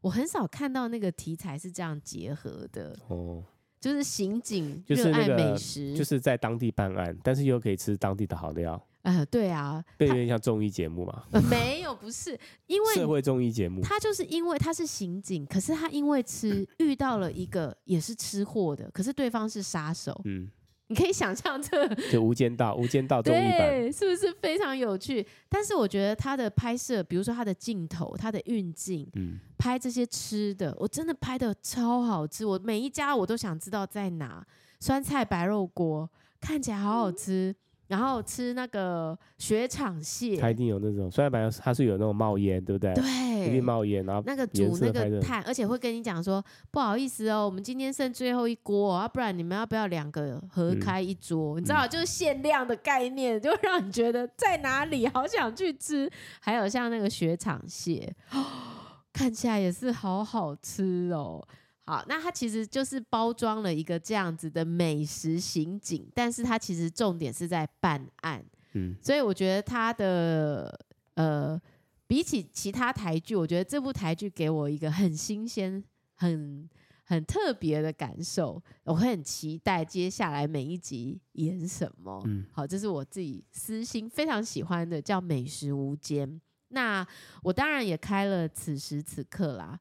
[0.02, 3.42] 我很少看到那个题材是这样结合的哦，
[3.80, 8.80] 就是刑警热爱美食，就是在当地办案，但是又可以吃当地的好料。
[9.02, 11.24] 呃，对啊，对，有点像综艺节目嘛？
[11.32, 20.50] 呃， 没有，不是，因为社会综艺节目，他就是因为他是刑警，可是他因为吃遇到了一个也是吃货的，可是对方是杀手，嗯。
[20.90, 25.22] 你可以想象这就《无间道》，《无间道》综艺版对，是不是非常有趣？
[25.46, 32.46] 但是我觉得他的拍摄，比如说他的镜头、他的运镜，嗯，拍这些吃的，我真的拍的超好吃。
[32.46, 34.42] 我每一家我都想知道在哪，
[34.80, 36.08] 酸菜白肉锅
[36.40, 37.50] 看起来好好吃。
[37.50, 37.56] 嗯
[37.88, 42.94] 然后吃那个雪场蟹，它一定有那种，虽然本来它是有那种冒烟，对不对？
[42.94, 44.04] 对，一定冒烟。
[44.04, 51.58] 然后那个煮那个炭，而且会跟你讲说，不好意思哦，我们今天剩最后一锅，啊，不然你们要不要两个合开一桌？
[51.58, 56.10] 嗯、你知道，就是限量的概念， 就让你觉得在哪里好想去吃。
[56.40, 58.44] 还有像那个雪场蟹，哦，
[59.14, 61.42] 看起来也是好好吃哦。
[61.88, 70.78] 好，那它其实就是包装了一个这样子的美食刑警，但是它其实重点是在办案，嗯，所以我觉得它的
[71.14, 71.58] 呃，
[72.06, 75.82] 比起其他台剧，我觉得这部台剧给我一个很新鲜、
[76.16, 76.68] 很
[77.04, 82.22] 很特别的感受，我会很期待接下来每一集演什么。
[82.26, 86.28] 嗯，好，这是我自己私心非常喜欢的，叫《美食无间》。
[86.68, 87.06] 那
[87.42, 89.80] 我当然也开了此时此刻啦。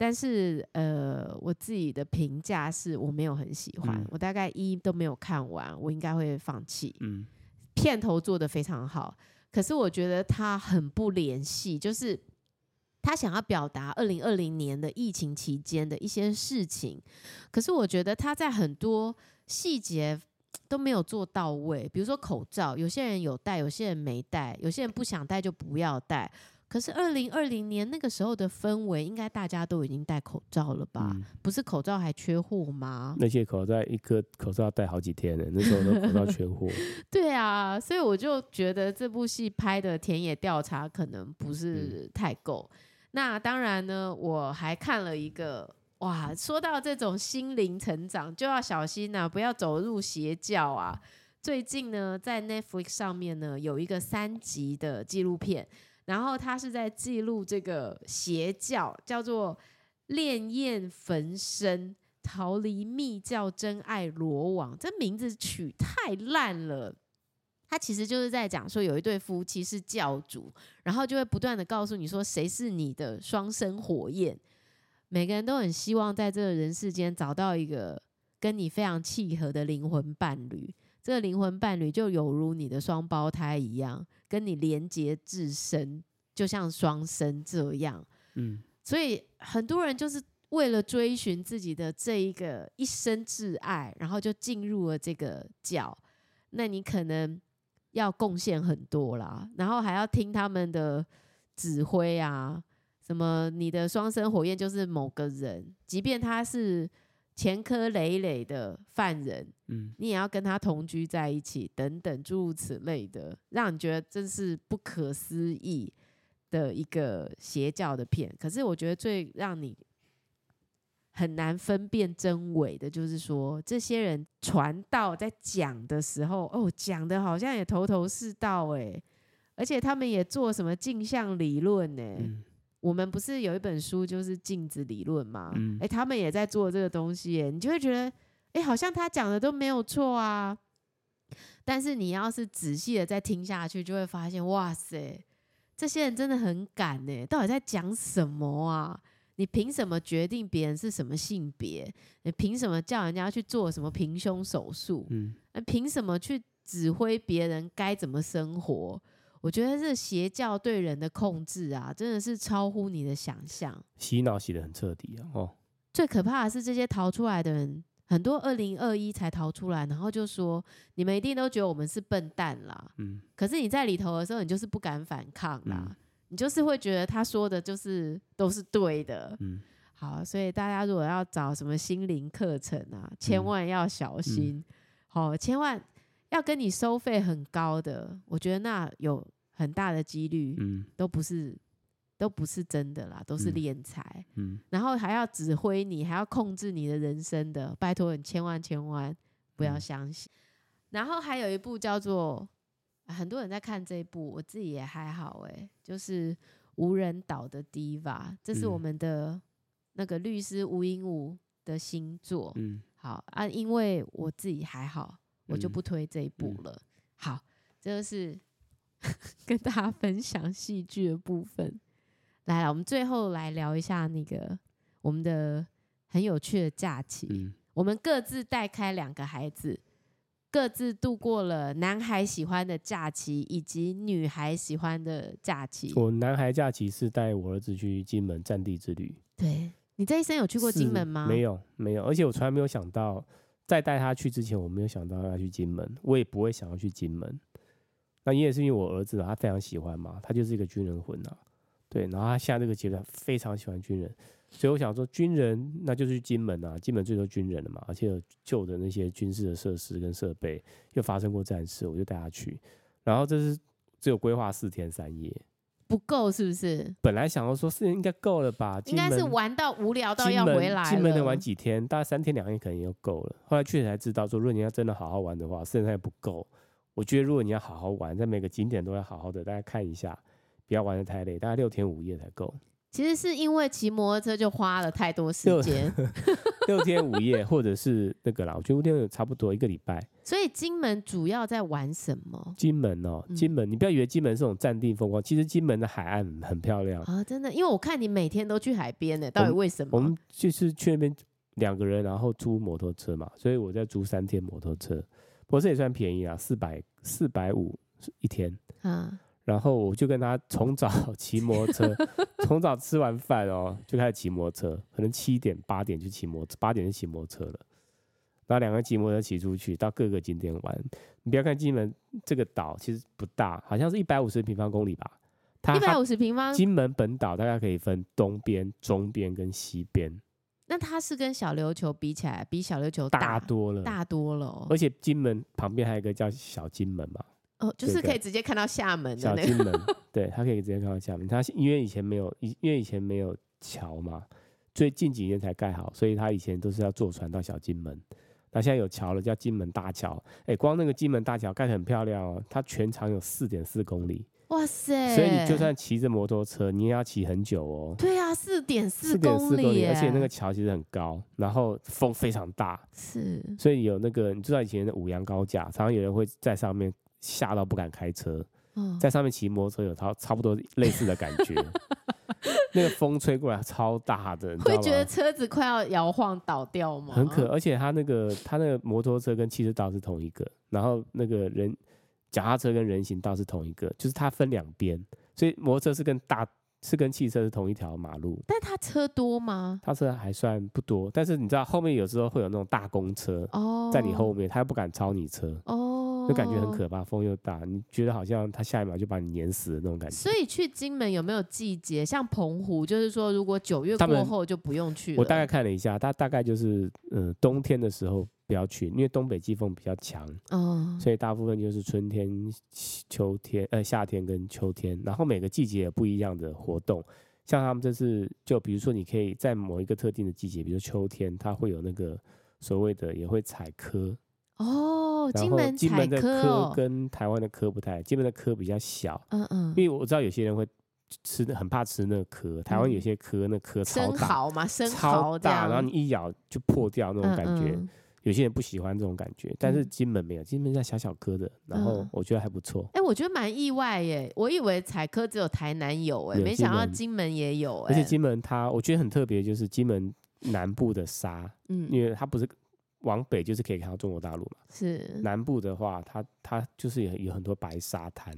[0.00, 6.94] 但是，呃，我自己的评价是我没有很喜欢，嗯、我大概一都没有看完，我应该会放弃。
[7.00, 7.26] 嗯，
[7.74, 9.16] 片头做的非常好，
[9.50, 12.16] 可是我觉得他很不联系，就是
[13.02, 17.02] 他想要表达二零二零年的疫情期间的一些事情，
[17.50, 19.12] 可是我觉得他在很多
[19.48, 20.16] 细节
[20.68, 26.30] 都没有做到位，比如说口罩，有些人有戴，有些人没戴，有些人不想戴就不要戴。
[26.68, 31.12] 可是二零二零年那个时候的氛围，应该大家都已经戴口罩了吧？
[31.14, 33.16] 嗯、不是口罩还缺货吗？
[33.18, 36.68] 那些口罩一个口罩要戴好几天呢， 那时候都口罩缺货。
[37.10, 42.68] 对啊，所以我就觉得这部戏拍的田野调查可能不是太够。
[42.72, 42.78] 嗯、
[43.12, 51.00] 那当然呢，我还看了一个哇，说到这种心灵成长，就要小心呐、啊，不要走入邪教啊。
[51.40, 55.66] 最近呢，在 Netflix 上面呢，有一个三集的纪录片。
[56.08, 59.56] 然后他是在记录这个邪教，叫做
[60.08, 64.74] “烈焰焚身，逃离密教真爱罗网”。
[64.80, 66.96] 这名字取太烂了。
[67.68, 70.50] 他其实就是在讲说，有一对夫妻是教主，
[70.82, 74.34] 然后就会不断的告诉你说，谁是你的双生火焰。
[75.10, 78.02] 每个人都很希望在这个人世间找到一个
[78.40, 80.74] 跟你非常契合的灵魂伴侣。
[81.08, 84.06] 这个灵魂伴侣就犹如你的双胞胎一样。
[84.28, 86.04] 跟你连结至深，
[86.34, 88.04] 就像双生这样。
[88.34, 95.96] 嗯，所以很多人就是为了追寻自己的这一个一生挚爱，然后就进入了这个教。
[96.50, 97.40] 那你可能
[97.92, 101.02] 要贡献很多啦，然后还要听他们的
[101.56, 102.62] 指挥啊，
[103.00, 106.86] 什么你的双生火焰就是某个人，即便他是。
[107.38, 115.92] 前科累累的犯人，嗯，你也要跟他同居在一起，等等诸如此类的，让你觉得真是不可思议
[116.50, 118.28] 的一个邪教的片。
[118.40, 119.78] 可是我觉得最让你
[121.12, 129.00] 很难分辨真伪的，就是说这些人传道在讲的时候，哦，讲的好像也头头是道哎，
[129.54, 132.02] 而且他们也做什么镜像理论呢？
[132.18, 132.42] 嗯
[132.80, 135.52] 我们不是有一本书就是镜子理论吗？
[135.56, 138.12] 嗯，哎，他们也在做这个东西耶，你就会觉得，
[138.52, 140.56] 哎，好像他讲的都没有错啊。
[141.64, 145.22] 但是你要是仔细的再听下去，就会发现，哇塞，
[145.76, 147.26] 这些人真的很敢呢。
[147.26, 148.98] 到底在讲什么啊？
[149.36, 151.92] 你凭什么决定别人是什么性别？
[152.22, 155.06] 你凭什么叫人家去做什么平胸手术？
[155.10, 155.34] 嗯，
[155.66, 159.00] 凭什么去指挥别人该怎么生活？
[159.40, 163.76] 我觉得这邪教对人的控制啊，真的是超乎你的想象。
[163.96, 165.30] 洗脑洗的很彻底啊！
[165.32, 165.54] 哦，
[165.92, 170.64] 最可怕的是这些逃出来的人，很多二零二一才逃出来，然后就说
[170.94, 172.90] 你们一定都觉得我们是笨蛋啦。
[172.96, 173.20] 嗯。
[173.36, 175.96] 可是你在里头的时候，你就是不敢反抗啦，嗯、
[176.28, 179.36] 你就是会觉得他说的就是都是对的。
[179.40, 179.60] 嗯。
[179.94, 184.56] 好，所以大家如果要找什么心灵课程啊，千万要小心。
[184.56, 184.64] 嗯嗯、
[185.08, 185.80] 好，千万。
[186.30, 191.56] 要跟你收费很高的，我觉得那有很大的几率，嗯，都不是，
[192.16, 199.16] 都不是真的啦，都是敛财，嗯，然后还要指挥你，还要控制你的人生的，拜托你千万千万
[199.56, 200.30] 不要相信。
[200.34, 200.40] 嗯、
[200.90, 202.46] 然后还有一部叫做，
[203.06, 206.36] 很多人在看这一部，我自己也还好哎、欸，就是
[206.76, 209.40] 无人岛的 Diva，这是我们的
[209.94, 215.16] 那个律师吴英武的新作，嗯，好啊，因为我自己还好。
[215.48, 216.80] 我就不推这一部了。
[217.16, 217.38] 好，
[217.80, 218.38] 这个是
[219.44, 221.80] 跟大家分享戏剧的部分。
[222.44, 224.58] 来了，我们最后来聊一下那个
[225.02, 225.66] 我们的
[226.06, 227.26] 很有趣的假期。
[227.30, 229.78] 嗯、我们各自带开两个孩子，
[230.50, 235.92] 各自度过了男孩喜欢的假期以及女孩喜欢的假期。
[235.94, 239.14] 我男孩假期是带我儿子去金门战地之旅。
[239.36, 241.26] 对，你这一生有去过金门吗？
[241.28, 242.04] 没有，没有。
[242.04, 243.22] 而且我从来没有想到，
[243.68, 247.38] 在带他去之前，我没有想到要去金门，我也不会想要去金门。
[248.24, 251.36] 那也是因为我儿子他非常喜欢嘛，他就是一个军人魂啊。
[251.90, 254.10] 对，然后他现在这个阶段非常喜欢军人，
[254.50, 260.64] 所以我想说，军人那就是去金门啊，金门最多军人了嘛，而且有旧的那些军事的设施跟设备，
[260.94, 262.58] 又发生过战事，我就带他去。
[263.04, 263.58] 然后这是
[264.00, 265.34] 只有规划四天三夜，
[265.88, 266.94] 不够是不是？
[267.00, 270.90] 本来想要说四天应该够了吧，应该是玩到无聊到要回来了。
[270.90, 271.84] 金门能玩几天？
[271.88, 273.36] 大概三天两夜可能就够了。
[273.46, 276.46] 后来去才知道说，如果你要真的好好玩的话，四天三夜不够。
[276.94, 280.16] 我觉得如果你要好好玩，在每个景点都要好好的大家看一下。
[280.66, 282.54] 不要玩得太累，大概六天五夜才够。
[282.90, 285.92] 其实是因为骑摩托车就花了太多时间，
[286.66, 290.02] 六天五夜或者是那个啦，我觉得五天差不多一个礼拜。
[290.24, 292.54] 所以金门主要在玩什么？
[292.56, 297.52] 金门哦，金门，嗯、你不要以为金门是种暂定风光，其实金门的海岸很漂亮啊，真的。
[297.52, 299.90] 因为我看你每天都去海边呢，到底为什么？
[299.92, 301.14] 我们，我们就是去那边
[301.56, 304.96] 两个人，然后租摩托车嘛，所以我在租三天摩托车，
[305.46, 307.78] 不过这也算便宜啊，四百四百五
[308.20, 309.18] 一天啊。
[309.48, 311.96] 然后我就跟他从早 骑摩托车，
[312.44, 317.58] 从早吃完饭哦，就开始骑摩托车，可能七点八点就骑摩托，八点就骑摩托车了。
[318.46, 320.84] 然后两个人骑摩托车骑出去，到各个景点玩。
[321.22, 321.90] 你不要看金门
[322.26, 325.10] 这个岛其实不大，好像是一百五十平方公里吧？
[325.74, 326.52] 一百五十平方。
[326.52, 330.14] 金门本岛大概可以分东边、中边跟西边。
[330.66, 334.66] 那它是跟小琉球比起来，比小琉球大，大多了，大多了哦。
[334.68, 337.24] 而且金门旁边还有一个叫小金门嘛。
[337.58, 339.72] 哦，就是可以直接看到厦门的小金门，
[340.12, 341.26] 对，他可以直接看到厦门。
[341.26, 344.22] 他因为以前没有，因为以前没有桥嘛，
[344.72, 348.00] 最近几年才盖好，所以他以前都是要坐船到小金门。
[348.52, 350.22] 那现在有桥了，叫金门大桥。
[350.46, 354.24] 哎，光那个金门大桥盖得很漂亮哦，它全长有四点四公里。
[354.48, 355.14] 哇塞！
[355.14, 357.94] 所以你就算骑着摩托车，你也要骑很久哦。
[357.98, 362.80] 对啊，四点四公里，而且那个桥其实很高，然后风非常大。
[362.92, 363.44] 是。
[363.58, 366.94] 所以有那个，你知道以前的五羊高架，常常有人会在上面。
[367.20, 368.44] 吓到不敢开车，
[369.00, 371.54] 在上面骑摩托车有差差不多类似的感觉，
[372.72, 374.56] 那个风吹过来超大的？
[374.58, 377.14] 会觉得车子快要摇晃倒掉吗？
[377.14, 381.76] 很可，而且他那个他那个摩托车跟汽车道是同一个，然后那个人
[382.30, 385.02] 脚踏车跟人行道是同一个，就是它分两边，
[385.34, 386.46] 所以摩托车是跟大
[386.82, 388.40] 是跟汽车是同一条马路。
[388.46, 389.80] 但他车多吗？
[389.82, 395.97] 他车还算不多，但是你知道后面有时候会有那种大公车哦在你后面，他又不敢超你车哦。
[396.28, 400.14] 就感觉很可怕，风又大，你觉得好像它下一秒就把你碾死的那种感觉。
[400.14, 402.04] 所以去金门有没有季节？
[402.04, 405.18] 像澎湖，就是说如果九月过后就不用去了。
[405.18, 412.28] 我大概看了一下，它大概就是嗯冬天的时候不要去，因为东北季风比较强，哦，所以大部分就是春天、
[413.08, 417.02] 秋天呃夏天跟秋天，然后每个季节有不一样的活动。
[417.46, 422.20] 像他们这次就比如说你可以在某一个特定的季节，比如秋天，它会有那个
[422.60, 424.14] 所谓的也会采蚵
[424.58, 425.06] 哦。
[425.34, 430.66] 金门金门的科跟台湾的科不太，金门的科比较小，嗯嗯，因为我知道有些人会
[431.22, 432.62] 吃，很怕吃那个蚵。
[432.62, 437.78] 台湾有些壳那壳超大，生蚝嘛，生蚝超大，然后你一咬就破掉那种感觉。
[438.22, 442.88] 有些人不喜欢这种感觉，但是金门没有，金门像小小颗的，然后我觉得还不错。
[442.94, 447.92] 哎，我觉得蛮意外耶，我以为彩科只有台南有，哎，没想到金门也有哎。
[447.92, 452.48] 而且金门它我觉得很特别，就是金门南部的沙，嗯，因为它不是。
[453.00, 458.34] 往北就是可以看到中国大陆嘛，是南部的话，它它就是有有很多白沙滩，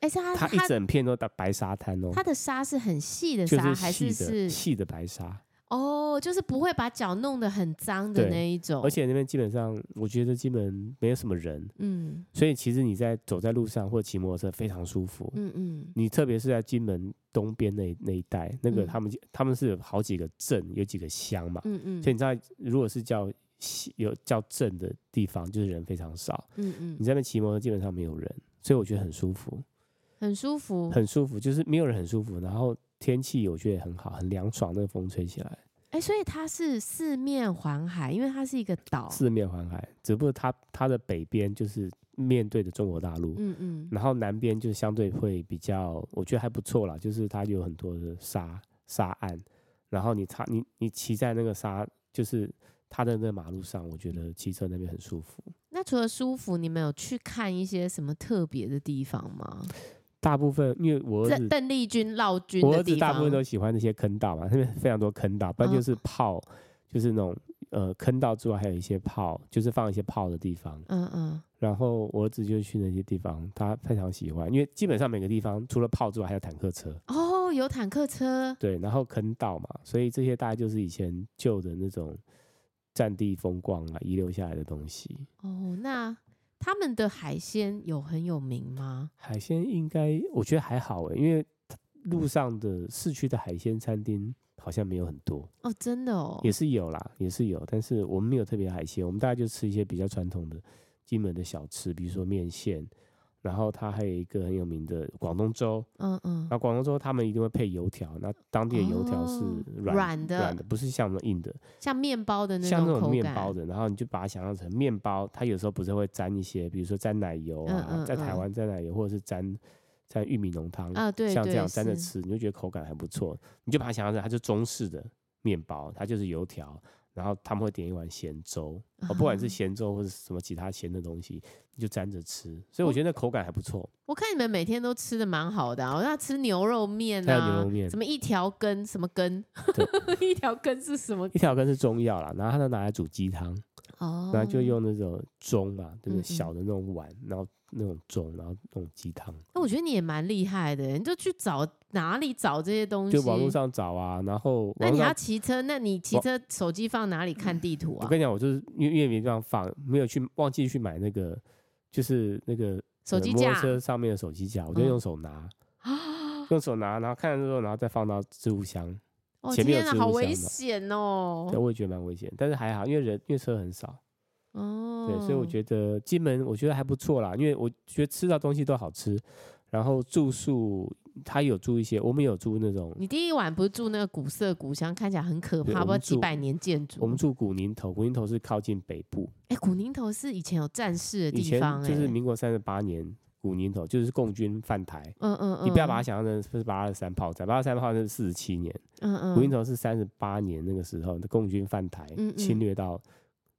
[0.00, 5.40] 哎、欸，它它一整片都白沙滩哦，它的沙是很细的沙，还是是细的白沙？
[5.68, 8.82] 哦，就是不会把脚弄得很脏的那一种。
[8.82, 15.86] 而且那边基本上，我觉得基本没有什么人，嗯，所以其实你在走在路上或骑摩托车非常舒服，嗯嗯。
[15.94, 22.02] 你特别是在金门东边那那一带，那个他们、嗯、他们是有好几个镇，有几个乡嘛，嗯嗯。
[22.02, 23.32] 所以你知道，如果是叫
[23.96, 26.48] 有较正的地方，就是人非常少。
[26.56, 29.62] 嗯嗯，你在那边骑摩托基本上没有人，所以我觉得很舒服，
[30.18, 32.38] 很舒服，很舒服，就是没有人很舒服。
[32.40, 35.58] 然后天气我觉得很好，很凉爽，那个风吹起来。
[35.90, 39.08] 哎、欸，所以它是四面环海，因为它是一个岛。
[39.10, 43.34] 四面环海，只不过它它的北边就是面对着中国大陆。
[43.38, 49.38] 嗯嗯，然后南边就相对会比较，我觉得还不错啦，就是它有很多的沙沙岸，
[49.90, 52.50] 然后你擦你你骑在那个沙就是。
[52.94, 55.42] 他的那马路上，我觉得骑车那边很舒服。
[55.70, 59.62] 那除了舒服，你们有去看一些什么特别的地方吗？
[60.20, 66.42] 大部分因为我儿子邓丽君绕军，我儿子大部分都喜欢那些坑道嘛，那边非常多坑道，不然就是炮，哦、
[66.92, 67.34] 就是那种
[67.70, 70.78] 呃坑道之外还有一些炮，就是放一些炮的地方。
[70.88, 71.42] 嗯嗯。
[71.58, 76.94] 然后我儿子就去那些地方，他非常喜欢，因为基本上每个地方除了炮之外还有坦克车。
[77.06, 78.54] 哦，有坦克车。
[78.60, 82.14] 对，然后坑道嘛，所以这些大概就是以前旧的那种
[82.94, 85.26] 战地风光啊，遗留下来的东西。
[85.42, 86.16] 哦，那。
[86.64, 89.10] 他们的海鲜有很有名吗？
[89.16, 91.44] 海鲜应该我觉得还好诶，因为
[92.04, 100.56] 路上的市区的海鲜餐厅好像没有很多哦，真的哦，也是有啦，也是有，但是我们没有特别海鲜，我们大概就吃一些比较传统的
[101.04, 102.88] 金门的小吃，比如说面线。
[103.42, 109.44] 然后它还有一个很有名的广东粥，嗯嗯，那广东粥他们一定会配油条，那当地的油条是
[109.76, 119.54] 软软的，软的，不是像我们硬的，像面包的那种，像那种面包的，然后你就把它想象成面包，它有时候不是会沾一些，比如说沾奶油啊，在台湾沾奶油，或者是沾
[120.08, 125.04] 沾玉米浓汤啊，对，像这样沾着吃，你就觉得口感还不错，你就把它想象成它是中式的
[125.42, 126.80] 面包，它就是油条。
[127.14, 131.42] 然后他们会点一碗咸粥，哦，不管是咸粥或者什么其他咸的东西，
[131.74, 132.60] 你就沾着吃。
[132.70, 133.88] 所以我觉得那口感还不错。
[134.06, 139.44] 我看你们每天都吃的蛮好的，啊，我要吃牛肉面啊，牛肉面，什么一条根，什么根，
[140.20, 141.28] 一条根是什么？
[141.28, 143.56] 一条根是中药啦，然后他就拿来煮鸡汤，
[143.98, 147.46] 哦，然后就用那种盅嘛，就是小的那种碗，然后。
[147.72, 149.34] 那种粥，然后那种鸡汤。
[149.54, 153.12] 那我觉得你也蛮厉害的，你就去找哪里找这些东西？
[153.12, 154.74] 就网络上找啊，然后。
[154.78, 155.62] 那你要骑车？
[155.62, 158.04] 那你骑车手机放哪里看地图啊？
[158.04, 161.38] 我跟你讲，我就是因为因为没地方放，没有去忘记去买那个，
[161.90, 165.48] 就是那个手机架，车上面的手机架，我就用手拿，
[165.84, 168.94] 哦、 用手拿，然后看了之后，然后再放到置物箱。
[169.40, 171.48] 哦、前面有天哪，好危险哦！
[171.50, 173.98] 对，我也觉得蛮危险，但是还好，因为人因为车很少。
[174.52, 179.18] 哦，对，所以我觉得金门我觉得还不错啦，因为我觉得吃到东西都好吃，
[179.70, 180.90] 然后住宿
[181.24, 182.94] 他有住一些，我们有住那种。
[182.98, 186.98] 你第一晚不是住那个古色古香，看起来很可怕，不知道几百年建筑。
[187.00, 189.28] 我们住古宁头，古宁头是靠近北部。
[189.48, 195.02] 哎，古宁头是以前有战事的地方，就是民国三十八年，古宁头就是共军犯台。
[195.20, 198.74] 嗯嗯嗯，你不要把它想象成是八二三炮战，八二三炮战是四十七年。
[199.00, 203.00] 嗯嗯，古宁头是三十八年那个时候的共军犯台，侵略到。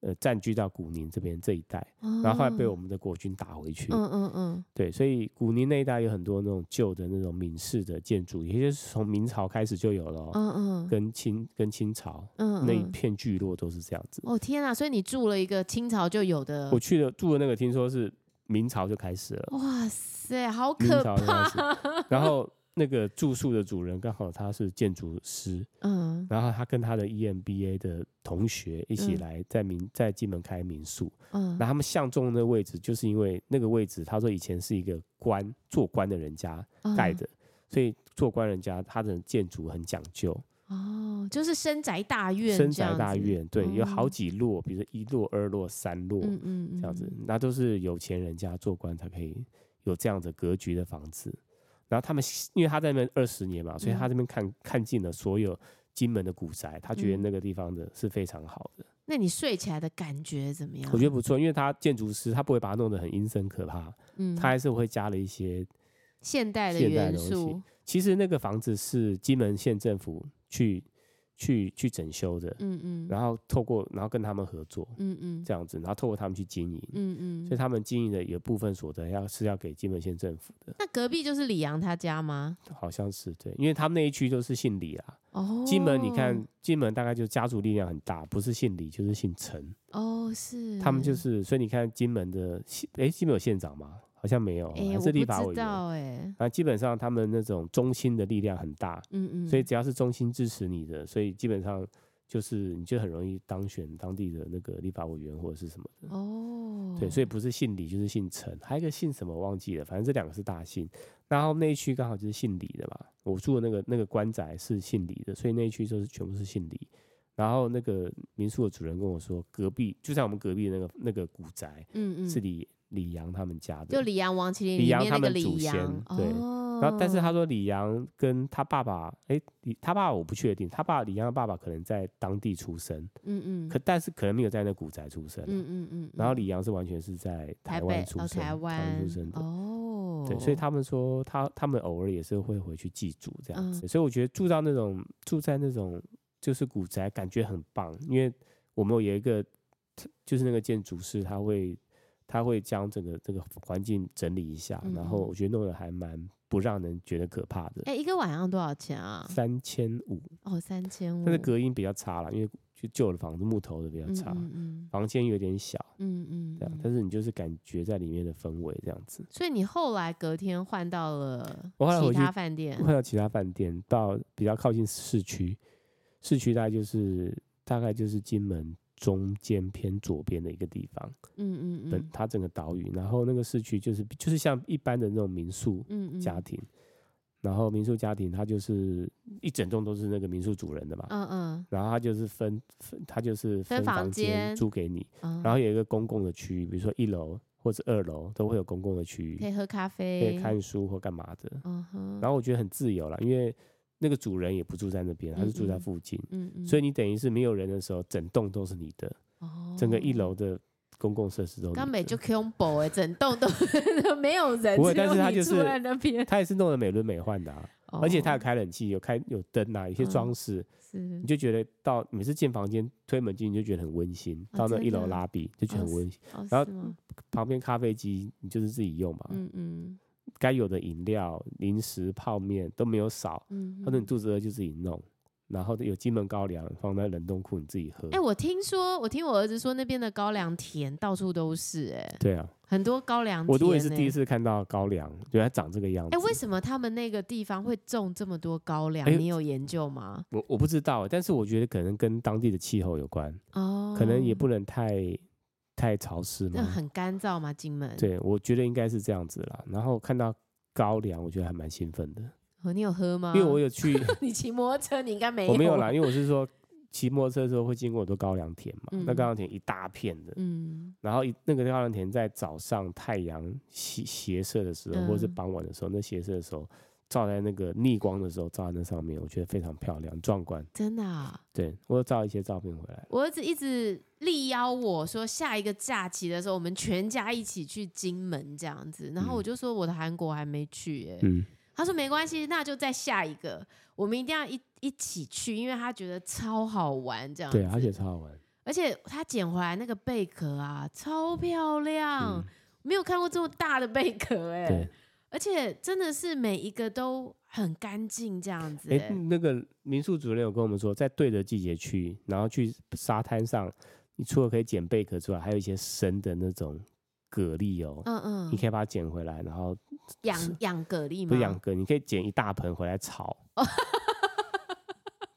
[0.05, 3.87] 呃，占据到古宁这边这一带，哦，然后后来被我们的国军打回去。
[3.93, 10.29] 嗯嗯嗯，对，所以古宁那一带有很多那种旧的那种闽式的建筑，也就是从明朝开始就有了。
[10.33, 14.21] 嗯嗯，跟清跟清朝，嗯，那一片聚落都是这样子。
[14.25, 16.69] 哦天啊，所以你住了一个清朝就有的？
[16.73, 18.13] 我去的住的那个，听说是
[18.47, 19.47] 明朝就开始了。
[19.51, 22.05] 哇塞，好可怕！
[22.09, 22.49] 然后。
[22.75, 36.65] 那个住宿的主人刚好他是建筑师，嗯，然后他跟他的 EMBA 的同学一起来在民在金门开民宿，嗯，那他们相中的那个位置，就是因为那个位置，他说以前是一个官做官的人家
[36.97, 37.29] 盖的，
[37.69, 40.35] 所以做官人家他的建筑很讲究，
[40.67, 49.45] 哦，就是深宅大院，深宅大院，对，有好几落，比如说一落、二落、三落，嗯嗯，这样子，那都是有钱人家做官才可以
[49.83, 51.31] 有这样的格局的房子。
[51.93, 52.23] 然后他们，
[52.53, 55.57] 因为他在那边二十年嘛，所以他这边看、嗯、看尽了所有
[55.93, 58.83] 金门的古宅，他觉得那个地方的是非常好的。
[59.05, 60.89] 那你睡起来的感觉怎么样？
[60.91, 65.65] 我觉得不错，因为他建筑师，他不会把它弄得很阴森可怕，嗯，他还是会加了一些
[66.21, 67.61] 现代的元素。
[67.85, 70.83] 其实那个房子是金门县政府去。
[71.43, 80.73] 去去整修的，嗯嗯，然后透过然后跟他们合作，嗯嗯，这样子，然后透过他们去经营，嗯嗯，所以他们经营的有部分所得要是要给金门县政府的。
[80.79, 82.57] 那隔壁就是李阳他家吗？
[82.73, 85.17] 好像是对，因为他们那一区都是姓李啊。
[85.31, 89.73] 哦，金门你看，金门大概就家族力量很大，不是姓李就是姓陈。
[89.91, 90.79] 哦，是。
[90.79, 93.97] 他们就是，所以你看金门的县，哎，金门有县长吗？
[94.23, 95.67] 好像没有，还是立法委员。
[95.67, 101.85] 哎，啊，基本上他们那种中心的力量很大，嗯嗯，所以只要是中心支持你的，所以基本上
[102.25, 106.15] 就是你就很容易当选当地的那个立法委员或者是什么的。
[106.15, 110.89] 哦，对，所以不是姓李就是姓陈，还有一个姓什么忘记了，反正这两个是大姓。
[111.27, 116.87] 然后那一区刚好就是姓李的嘛，我住的那个那个官宅是姓李的，所以那一区就是全部是姓李。
[117.35, 122.65] 然后那个民宿的主人跟我说，隔壁就在我们隔壁的那个那个古宅，嗯嗯，是李。
[122.93, 125.03] 李阳他们家的，就李阳王麒麟李阳。
[125.05, 125.73] 他们祖先，
[126.15, 126.25] 对。
[126.39, 136.09] 哦、然后，但是他说李阳跟他爸爸，哎，李他爸爸我不确定，他爸李阳的爸爸可能在当地出生，嗯嗯，可但是可能没有在那古宅出生，嗯嗯嗯。
[136.13, 146.01] 然后李阳是完全是在台湾出生，台湾出生的，哦，对，所以他们说他他们偶尔也是会回去祭祖这样子，嗯、所以我觉得住到那种住在那种
[146.41, 148.31] 就是古宅，感觉很棒，因为
[148.73, 149.43] 我们有一个
[150.25, 151.77] 就是那个建筑师他会。
[152.27, 157.83] 他会将整个这个环境整理一下，然后我觉得弄得还蛮不让人觉得可怕的。
[157.85, 159.25] 哎、欸，一个晚上多少钱啊？
[159.29, 160.21] 三千五。
[160.43, 161.25] 哦，三千五。
[161.25, 166.79] 但是隔音比较差了，因为就旧的房子木头的比较差，嗯嗯嗯房间有点小，嗯嗯，这样。
[166.81, 169.25] 但是你就是感觉在里面的氛围这样子。
[169.29, 175.57] 所以你后来隔天换到了其他饭店，换到其他饭店，到比较靠近市区，
[176.21, 178.75] 市区大概就是大概就是金门。
[179.03, 185.83] 中间偏左边的一个地方，嗯嗯嗯，它整个岛屿，然后那个市区就是就是像一般的那种民宿
[186.21, 186.67] 家庭，嗯嗯，
[187.41, 203.53] 然后民宿家庭它就是一整栋都是那个民宿主人的嘛，嗯嗯，然后它就是分分，它就是分房间租给你，然后有一个公共的区域，比如说一楼或者二楼都会有公共的区域，可以喝咖啡，可以看书或干嘛的，嗯哼，然后我觉得很自由了，因为。
[204.03, 210.59] 那个主人也不住在那边，他是住在附近，嗯嗯，所以你等于是没有人的时候，整栋都是你的，哦，整个一楼的
[210.97, 211.71] 公共设施都。
[211.71, 213.47] 刚美就 combo 哎，整栋都
[214.19, 217.69] 没有人，不会，但是他就是他也是弄得美轮美奂的啊，
[218.01, 226.69] 而且他有开冷气，有开有灯啊，有些装饰，是，你就觉得到每次进房间推门进，你就觉得很温馨，到那一楼拉比就觉得很温馨，然后
[227.31, 229.99] 旁边咖啡机你就是自己用嘛，嗯嗯。
[230.39, 235.01] 该有的饮料、零食、泡面都没有少，嗯，或者你肚子饿就自己弄，
[235.47, 238.07] 然后有金门高粱放在冷冻库，你自己喝。
[238.07, 243.65] 哎、欸，我听说，我听我儿子说那边的高粱田到处都是、欸，哎，对啊，很多高粱田、欸。
[243.65, 246.15] 我也是第一次看到高粱，原来长这个样子。
[246.15, 249.05] 哎、欸，为什么他们那个地方会种这么多高粱？
[249.05, 250.25] 欸、你有研究吗？
[250.29, 255.17] 我我不知道，但是我觉得可能跟当地的气候有关，哦，可能也不能太。
[255.83, 256.53] 太潮湿吗？
[256.55, 257.51] 那很干燥吗？
[257.51, 257.93] 金门？
[257.97, 259.63] 对，我觉得应该是这样子啦。
[259.67, 260.33] 然后看到
[260.73, 262.21] 高粱，我觉得还蛮兴奋的。
[262.63, 263.33] 哦，你有喝吗？
[263.35, 263.93] 因为我有去。
[264.21, 265.51] 你骑摩托车，你应该没有。
[265.51, 266.47] 我没有啦，因为我是说
[266.89, 268.83] 骑摩托车的时候会经过很多高粱田嘛。
[268.91, 270.95] 嗯、那高粱田一大片的，嗯。
[271.01, 276.65] 然后一那个高粱田在早上太阳斜斜射的时候，嗯、或者是傍晚的时候，那斜射的时候。
[277.09, 280.65] 照在那个逆光的时候，照在那上面，我觉得非常漂亮、壮观。
[280.73, 281.39] 真的啊？
[281.53, 283.05] 对，我有照一些照片回来。
[283.09, 289.11] 我儿子一直力邀我说，下一个假期的时候，我们全家一起去金门这样子。
[289.13, 291.19] 然后我就说，我的韩国还没去耶。
[291.21, 291.45] 嗯。
[291.75, 297.57] 他说没关系，那就再下一个，我们一定要一一起去，因为他觉得超好玩这样子。
[297.57, 298.31] 对，而且超好玩。
[298.63, 302.43] 而且他捡回来那个贝壳啊，超漂亮，嗯、
[302.83, 304.67] 没有看过这么大的贝壳哎。
[304.67, 304.89] 对。
[305.33, 308.99] 而且真的是每一个都很干净，这样子、欸。
[308.99, 313.73] 哎、欸，那个民宿主任有跟我们说，在对的季节去，然后去沙滩上，
[314.15, 316.79] 你除了可以捡贝壳之外，还有一些生的那种
[317.31, 318.03] 蛤蜊哦。
[318.05, 318.51] 嗯嗯。
[318.51, 319.75] 你可以把它捡回来，然后
[320.21, 321.29] 养养蛤蜊吗？
[321.29, 323.35] 不养蛤，你可以捡一大盆回来炒。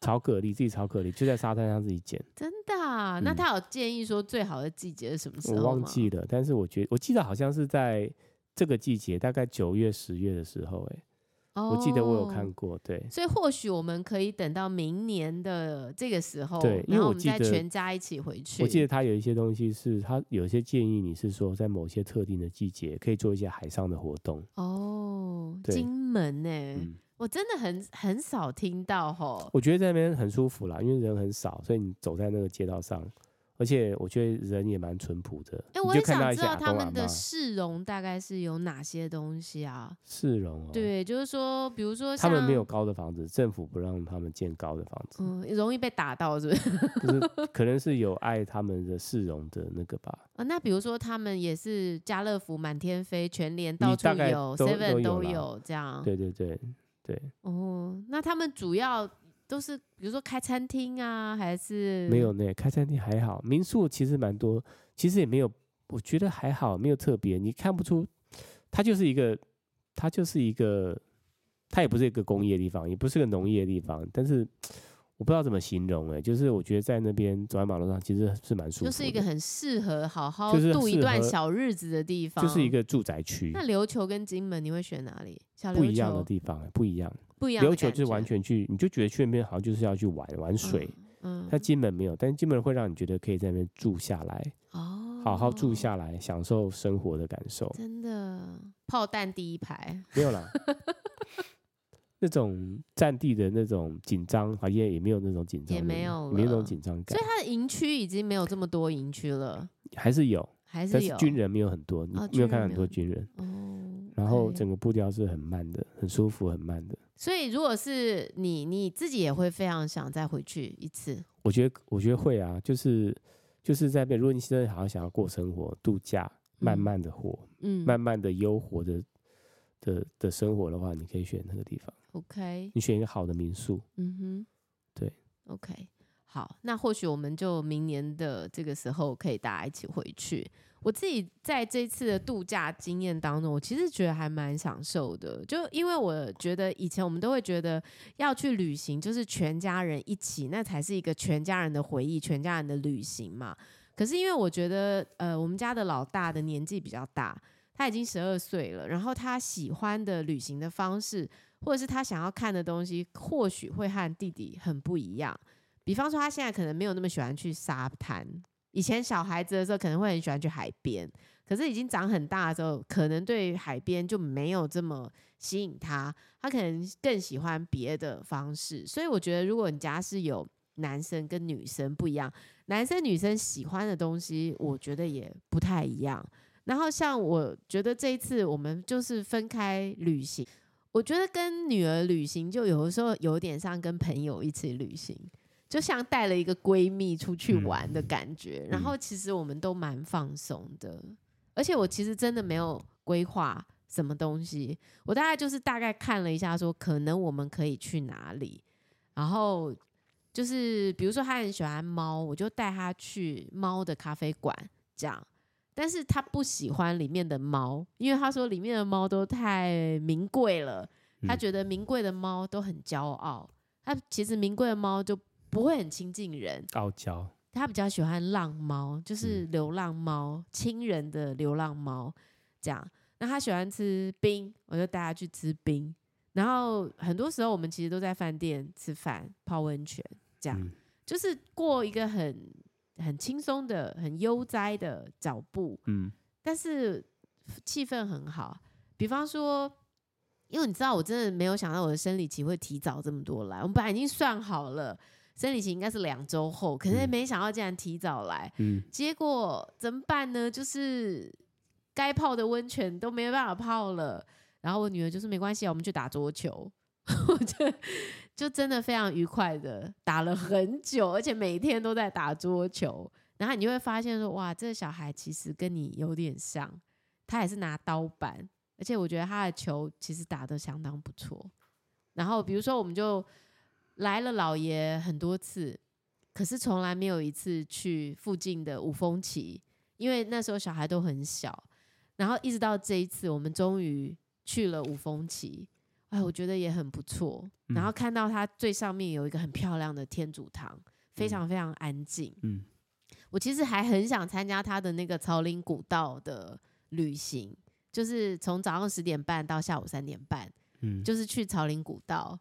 [0.02, 2.22] 炒蛤蜊，自己炒蛤蜊，就在沙滩上自己捡。
[2.36, 3.18] 真的、啊？
[3.24, 5.56] 那他有建议说最好的季节是什么时候？
[5.56, 8.12] 我忘记了，但是我觉得我记得好像是在。
[8.56, 13.06] 这个季节大概九月、十月的时候，哎，我记得我有看过，对。
[13.10, 18.62] 所以或许我们可以等到明年的这个时候，对，然后我们再全家一起回去。
[18.62, 24.42] 我记得他有一些东西是，他有一些建议，你是说在某些特定的季节可以做一些海上的活动。
[24.54, 26.48] 哦，金门呢？
[26.48, 29.50] 嗯，我真的很很少听到吼。
[29.52, 33.06] 我觉得在那边很舒服啦，因为人很少，所以你走在那个街道上。
[33.58, 35.58] 而且我觉得人也蛮淳朴的。
[35.72, 39.96] 哎、欸，我也想知道他们的市容大概是有哪些东西啊？
[40.04, 46.70] 市容哦，对，就是说，比如说他们没有高的房子，政府不让他们建高的房子，嗯，容易被打到，是不是？
[47.00, 50.18] 就是可能是有爱他们的市容的那个吧。
[50.36, 56.02] 啊，那比如说他们也是家乐福满天飞，全联到处有，seven 都，都有这样。
[56.02, 56.58] 对对对
[57.02, 57.20] 对。
[57.42, 59.08] 哦，那他们主要。
[59.48, 62.52] 都是比如说开餐厅啊，还是没有呢？
[62.54, 64.62] 开餐厅还好，民宿其实蛮多，
[64.96, 65.50] 其实也没有，
[65.88, 68.06] 我觉得还好，没有特别，你看不出，
[68.70, 69.38] 它就是一个，
[69.94, 71.00] 它就是一个，
[71.70, 74.46] 它也不是一个工业地方，也不是个农业地方，但是
[75.16, 83.52] 我不知道怎么形容哎，就是我觉得在那边走在马路上，其实是蛮舒服，就是一个很适合好好度一段小日子的地方，就是一个住宅区。
[83.54, 85.40] 那琉球跟金门，你会选哪里？
[85.54, 85.78] 小琉球？
[85.80, 87.10] 不一样的地方，不一样。
[87.38, 90.88] 不一样，琉球就是完全去，你就觉得去那边好像就是要去玩玩水。
[91.22, 97.68] 嗯，它金门没有，但是金门会让你觉得可以在那边住下来，哦，好好住下来，享受生活的感受。
[97.76, 100.48] 真的，炮弹第一排 没有啦，
[102.20, 107.18] 那种战地的那种紧张，好像也没有那种紧张，也没有，没有那种紧张感。
[107.18, 113.28] 所以它的营区已经没有这么多营区了，还是有，还是有，军人没有很多，你没有看到很多军人。
[113.38, 113.44] 哦，
[114.14, 116.96] 然后整个步调是很慢的，很舒服，很慢的。
[117.16, 121.24] 所以，如果是你，你自己也会非常想再回去一次。
[121.42, 123.16] 我觉得，我觉得会啊，就是
[123.62, 124.20] 就是在那边。
[124.20, 129.02] 如果你现在好像想要过生活、度假，慢慢的活，嗯，慢慢的悠活的
[129.80, 131.92] 的的生活的话，你可以选那个地方。
[132.12, 133.80] OK，你选一个好的民宿。
[133.96, 134.46] 嗯哼，
[134.94, 135.12] 对。
[135.46, 135.72] OK，
[136.36, 140.46] 好，那或许我们就明年的这个时候可以大家一起回去。
[140.82, 145.42] 我自己在这次的度假经验当中，我其实觉得还蛮享受的。
[145.46, 147.82] 就因为我觉得以前我们都会觉得
[148.18, 153.56] 要去旅行，就是全家人一起，那才是一个全家人的回忆，全家人的旅行嘛。
[153.96, 157.34] 可是因为我觉得，呃，我们家的老大的年纪比较大，
[157.72, 161.26] 他已经十二岁了，然后他喜欢的旅行的方式，
[161.62, 165.34] 或者是他想要看的东西，或许会和弟弟很不一样。
[165.86, 168.26] 比方说，他现在可能没有那么喜欢去沙滩。
[168.72, 171.08] 以前小孩子的时候可能会很喜欢去海边，
[171.46, 175.08] 可是已经长很大的时候，可能对海边就没有这么
[175.38, 178.84] 吸引他，他可能更喜欢别的方式。
[178.84, 180.44] 所以我觉得，如果你家是有
[180.74, 182.30] 男生跟女生不一样，
[182.66, 186.22] 男生女生喜欢的东西，我觉得也不太一样。
[186.64, 190.44] 然后像我觉得这一次我们就是分开旅行，
[190.90, 195.16] 我觉得跟女儿旅行就有的时候有点像跟朋友一起旅行。
[195.68, 201.02] 就像带了一个闺蜜出去玩的感觉，嗯、然后其实我们都蛮放松的，
[201.54, 208.62] 而且我其实真的没有规划什么东西，我大概就是大概看了一下，说可能我们可以去哪里，
[209.14, 209.74] 然后
[210.32, 214.56] 就是比如说他很喜欢猫，我就带他去猫的咖啡馆
[214.94, 215.20] 这样，
[215.74, 220.88] 但是他不喜欢里面的猫，因为他说里面的猫都太名贵了，
[221.26, 223.50] 他觉得名贵的猫都很骄傲，
[223.84, 225.18] 他其实名贵的猫就。
[225.50, 227.28] 不会很亲近人，傲娇。
[227.52, 232.12] 他比较喜欢浪猫，就是流浪猫，亲、嗯、人的流浪猫。
[232.60, 232.86] 这样，
[233.18, 235.94] 那他喜欢吃冰，我就带他去吃冰。
[236.32, 240.04] 然后很多时候我们其实都在饭店吃饭、泡温泉，
[240.38, 240.70] 这样、嗯、
[241.06, 242.52] 就是过一个很
[242.98, 245.80] 很轻松的、很悠哉的脚步。
[245.86, 246.12] 嗯，
[246.42, 247.02] 但是
[247.64, 248.60] 气氛很好。
[248.98, 249.72] 比方说，
[250.48, 253.60] 因为你知道，我真的没有想到我的生理期会提早这么多来。
[253.60, 254.98] 我们本来已经算好了。
[255.36, 260.50] 生理期应该是两周后，可是没想到竟然提早来，嗯、结果怎么办呢？
[260.50, 261.30] 就是
[261.94, 264.26] 该泡的温泉都没办法泡了。
[264.62, 266.72] 然后我女儿就是没关系，我们去打桌球，
[267.28, 267.72] 我就
[268.34, 273.08] 就真的非常愉快的打了很久，而且每天都在打桌球。
[273.36, 276.80] 然后你就会发现说，哇，这个小孩其实跟你有点像，
[277.26, 278.48] 他也是拿刀板，
[278.78, 281.48] 而且我觉得他的球其实打得相当不错。
[282.14, 283.22] 然后比如说，我们就。
[283.96, 285.78] 来了老爷很多次，
[286.32, 289.60] 可是从来没有一次去附近的五峰旗，
[289.96, 291.64] 因为那时候小孩都很小。
[292.16, 295.68] 然后一直到这一次，我们终于去了五峰旗，
[296.08, 297.50] 哎，我觉得也很不错。
[297.66, 300.80] 然后看到它最上面有一个很漂亮的天主堂，
[301.14, 302.34] 非常非常安静。
[302.42, 302.64] 嗯，
[303.28, 306.58] 我其实还很想参加他的那个草林古道的
[306.90, 307.54] 旅行，
[307.92, 310.50] 就是从早上十点半到下午三点半，
[310.80, 312.38] 嗯，就是去草林古道。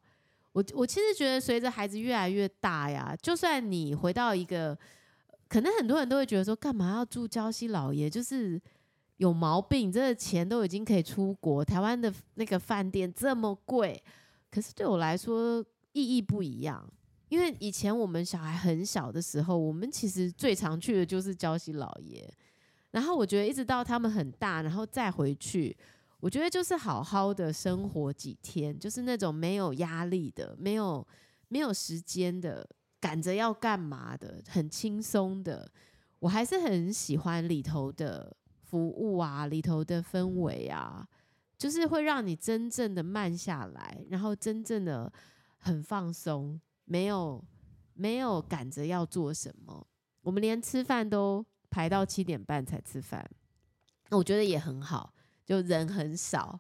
[0.56, 4.78] 我我其实觉得，随着孩子越来越大呀，就算你回到一个，
[5.50, 8.10] 可能很多人都会觉得说，干嘛要住礁溪老爷？
[8.10, 8.60] 就是
[9.18, 11.64] 有毛病，这个钱都已经可以出国。
[11.64, 14.02] 台湾的那个饭店这么贵，
[14.50, 15.62] 可是对我来说
[15.92, 16.90] 意义不一样。
[17.28, 22.34] 因为以前我们小孩很小的时候，我们其实最常去的就是礁溪老爷。
[22.92, 25.76] 然后我觉得一直到他们很大，然后再回去。
[26.26, 31.08] 我觉得就是好好的生活几天，就是那种没有压力的、没有
[31.50, 32.68] 没有时间的、
[33.00, 35.72] 赶着要干嘛的、很轻松的。
[36.18, 41.08] 我还是很喜欢里头的服务啊，里头的氛围啊，
[41.60, 45.14] 就是会让你真正的慢下来，然后真正的
[45.60, 47.46] 很放松，没有
[47.94, 49.86] 没有赶着要做什么。
[50.24, 53.30] 我们连吃饭都排到七点半才吃饭，
[54.10, 55.14] 那我觉得也很好。
[55.46, 56.60] 就人很少，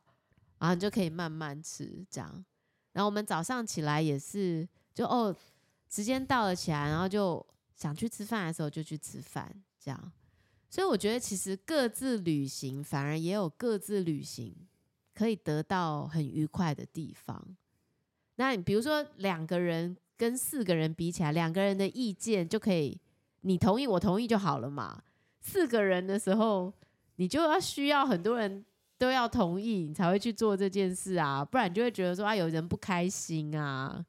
[0.60, 2.46] 然后你就可以慢慢吃这样。
[2.94, 5.36] 然后我们早上起来也是，就哦，
[5.90, 7.46] 时间到了起来，然后就
[7.76, 10.12] 想去吃饭的时候就去吃饭这样。
[10.70, 14.56] 所以我觉得其实各自旅行反而也有各自旅行
[15.14, 17.58] 可以得到很愉快的地方。
[18.36, 23.00] 那你比如说两个人跟四个人比起来，两个人的意见就可以
[23.42, 25.04] 你同意我同意就好了嘛。
[25.42, 26.74] 四个人的时候，
[27.18, 28.64] 你就要需要很多人。
[28.98, 34.06] 都要同意你才会去做这件事啊，不然你就会觉得说啊，有人不开心啊，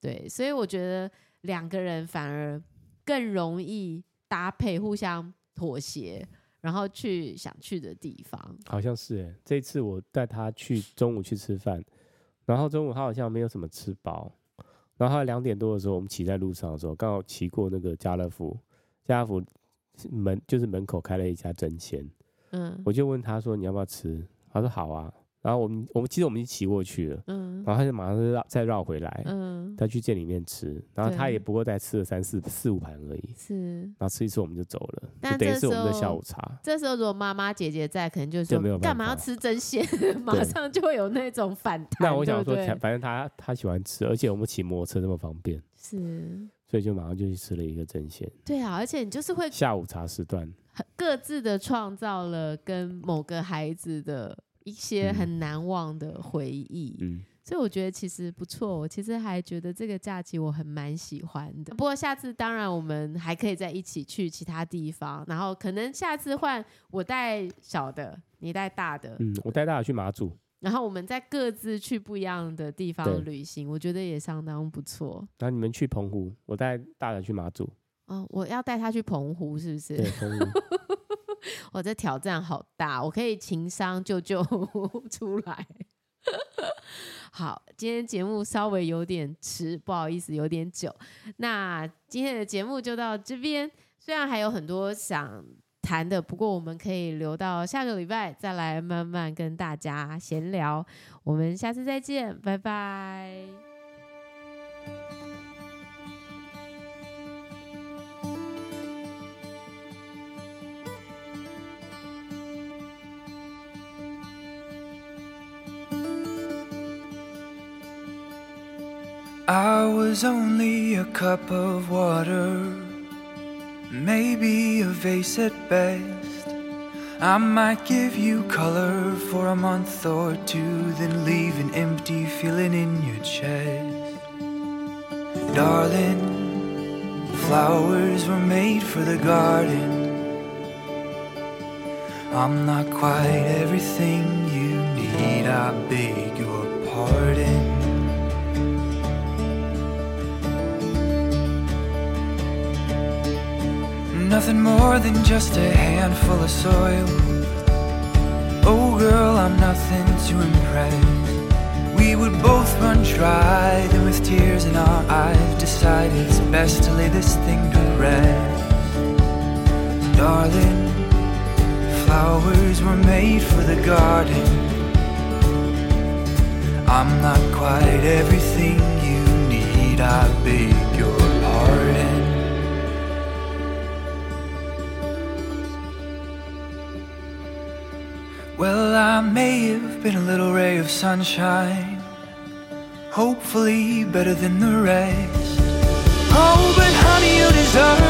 [0.00, 1.10] 对，所以我觉得
[1.42, 2.62] 两个人反而
[3.04, 6.26] 更容易搭配，互相妥协，
[6.60, 8.56] 然后去想去的地方。
[8.66, 11.84] 好像是哎，这次我带他去中午去吃饭，
[12.46, 14.32] 然后中午他好像没有什么吃饱，
[14.96, 18.56] 然后两点多的时候，我们骑在路上的时候，刚好骑过那个家乐福，
[19.04, 19.42] 家乐福
[20.10, 22.08] 门就是门口开了一家争鲜。
[22.52, 24.26] 嗯，我就问他说，你要不要吃？
[24.50, 25.12] 他说好啊。
[25.42, 36.60] 然后我们我们其实我们已经骑过去了，嗯，然后他就马上就绕再绕回来，嗯，再去店里面吃，然后他也不过再吃了三四四五盘而已，是，然后吃一次我们就走了，就等于是我们的下午茶。
[36.62, 39.84] 这时候如果妈妈姐姐在，可能就说就没有干嘛要吃针线，
[40.22, 42.08] 马上就会有那种反 弹。
[42.08, 48.30] 那我想说，反正他他喜欢吃，而且我们骑摩托车那么方便，是，所以就马上就去吃了一个针线。
[48.44, 50.48] 对啊，而且你就是会下午茶时段，
[50.96, 54.36] 各自的创造了跟某个孩子的。
[54.64, 58.78] 一些很难忘的回忆，嗯，所以我觉得其实不错。
[58.78, 61.74] 我其实还觉得这个假期我很蛮喜欢的。
[61.74, 70.30] 不过下次当然我们还可以再一起去其他地方，然后可能下次换我带小的，你带大的，嗯，我带大的去马祖，
[70.60, 75.26] 然后我们再各自去不一样的地方旅行，我觉得也相当不错。
[75.40, 77.68] 然后你们去澎湖，我带大的去马祖。
[78.12, 79.96] 哦，我要带他去澎湖，是不是？
[79.96, 80.44] 对，澎湖。
[81.72, 84.44] 我这挑战好大，我可以情商救救
[85.10, 85.66] 出来。
[87.32, 90.94] 好，今天节目稍微有点迟，不好意思，有点久。
[91.38, 95.42] 那今天的节目就到这边，虽然还有很多想
[95.80, 100.84] 谈的，不过我们可以留到下个礼拜再来慢慢跟大家闲聊。
[101.24, 103.71] 我们下次再见，拜拜。
[119.48, 122.60] I was only a cup of water,
[123.90, 126.46] maybe a vase at best.
[127.20, 132.72] I might give you color for a month or two, then leave an empty feeling
[132.72, 134.16] in your chest.
[135.56, 139.90] Darling, flowers were made for the garden.
[142.32, 144.22] I'm not quite everything
[144.54, 147.81] you need, I beg your pardon.
[154.32, 157.06] Nothing more than just a handful of soil.
[158.64, 161.94] Oh, girl, I'm nothing to impress.
[161.98, 166.94] We would both run dry, then with tears in our eyes, decide it's best to
[166.94, 168.70] lay this thing to rest.
[170.16, 170.88] Darling,
[172.06, 174.46] flowers were made for the garden.
[176.88, 180.91] I'm not quite everything you need, I beg
[190.02, 192.02] been a little ray of sunshine,
[193.10, 195.60] hopefully better than the rest.
[196.32, 198.01] Oh, but honey, you deserve.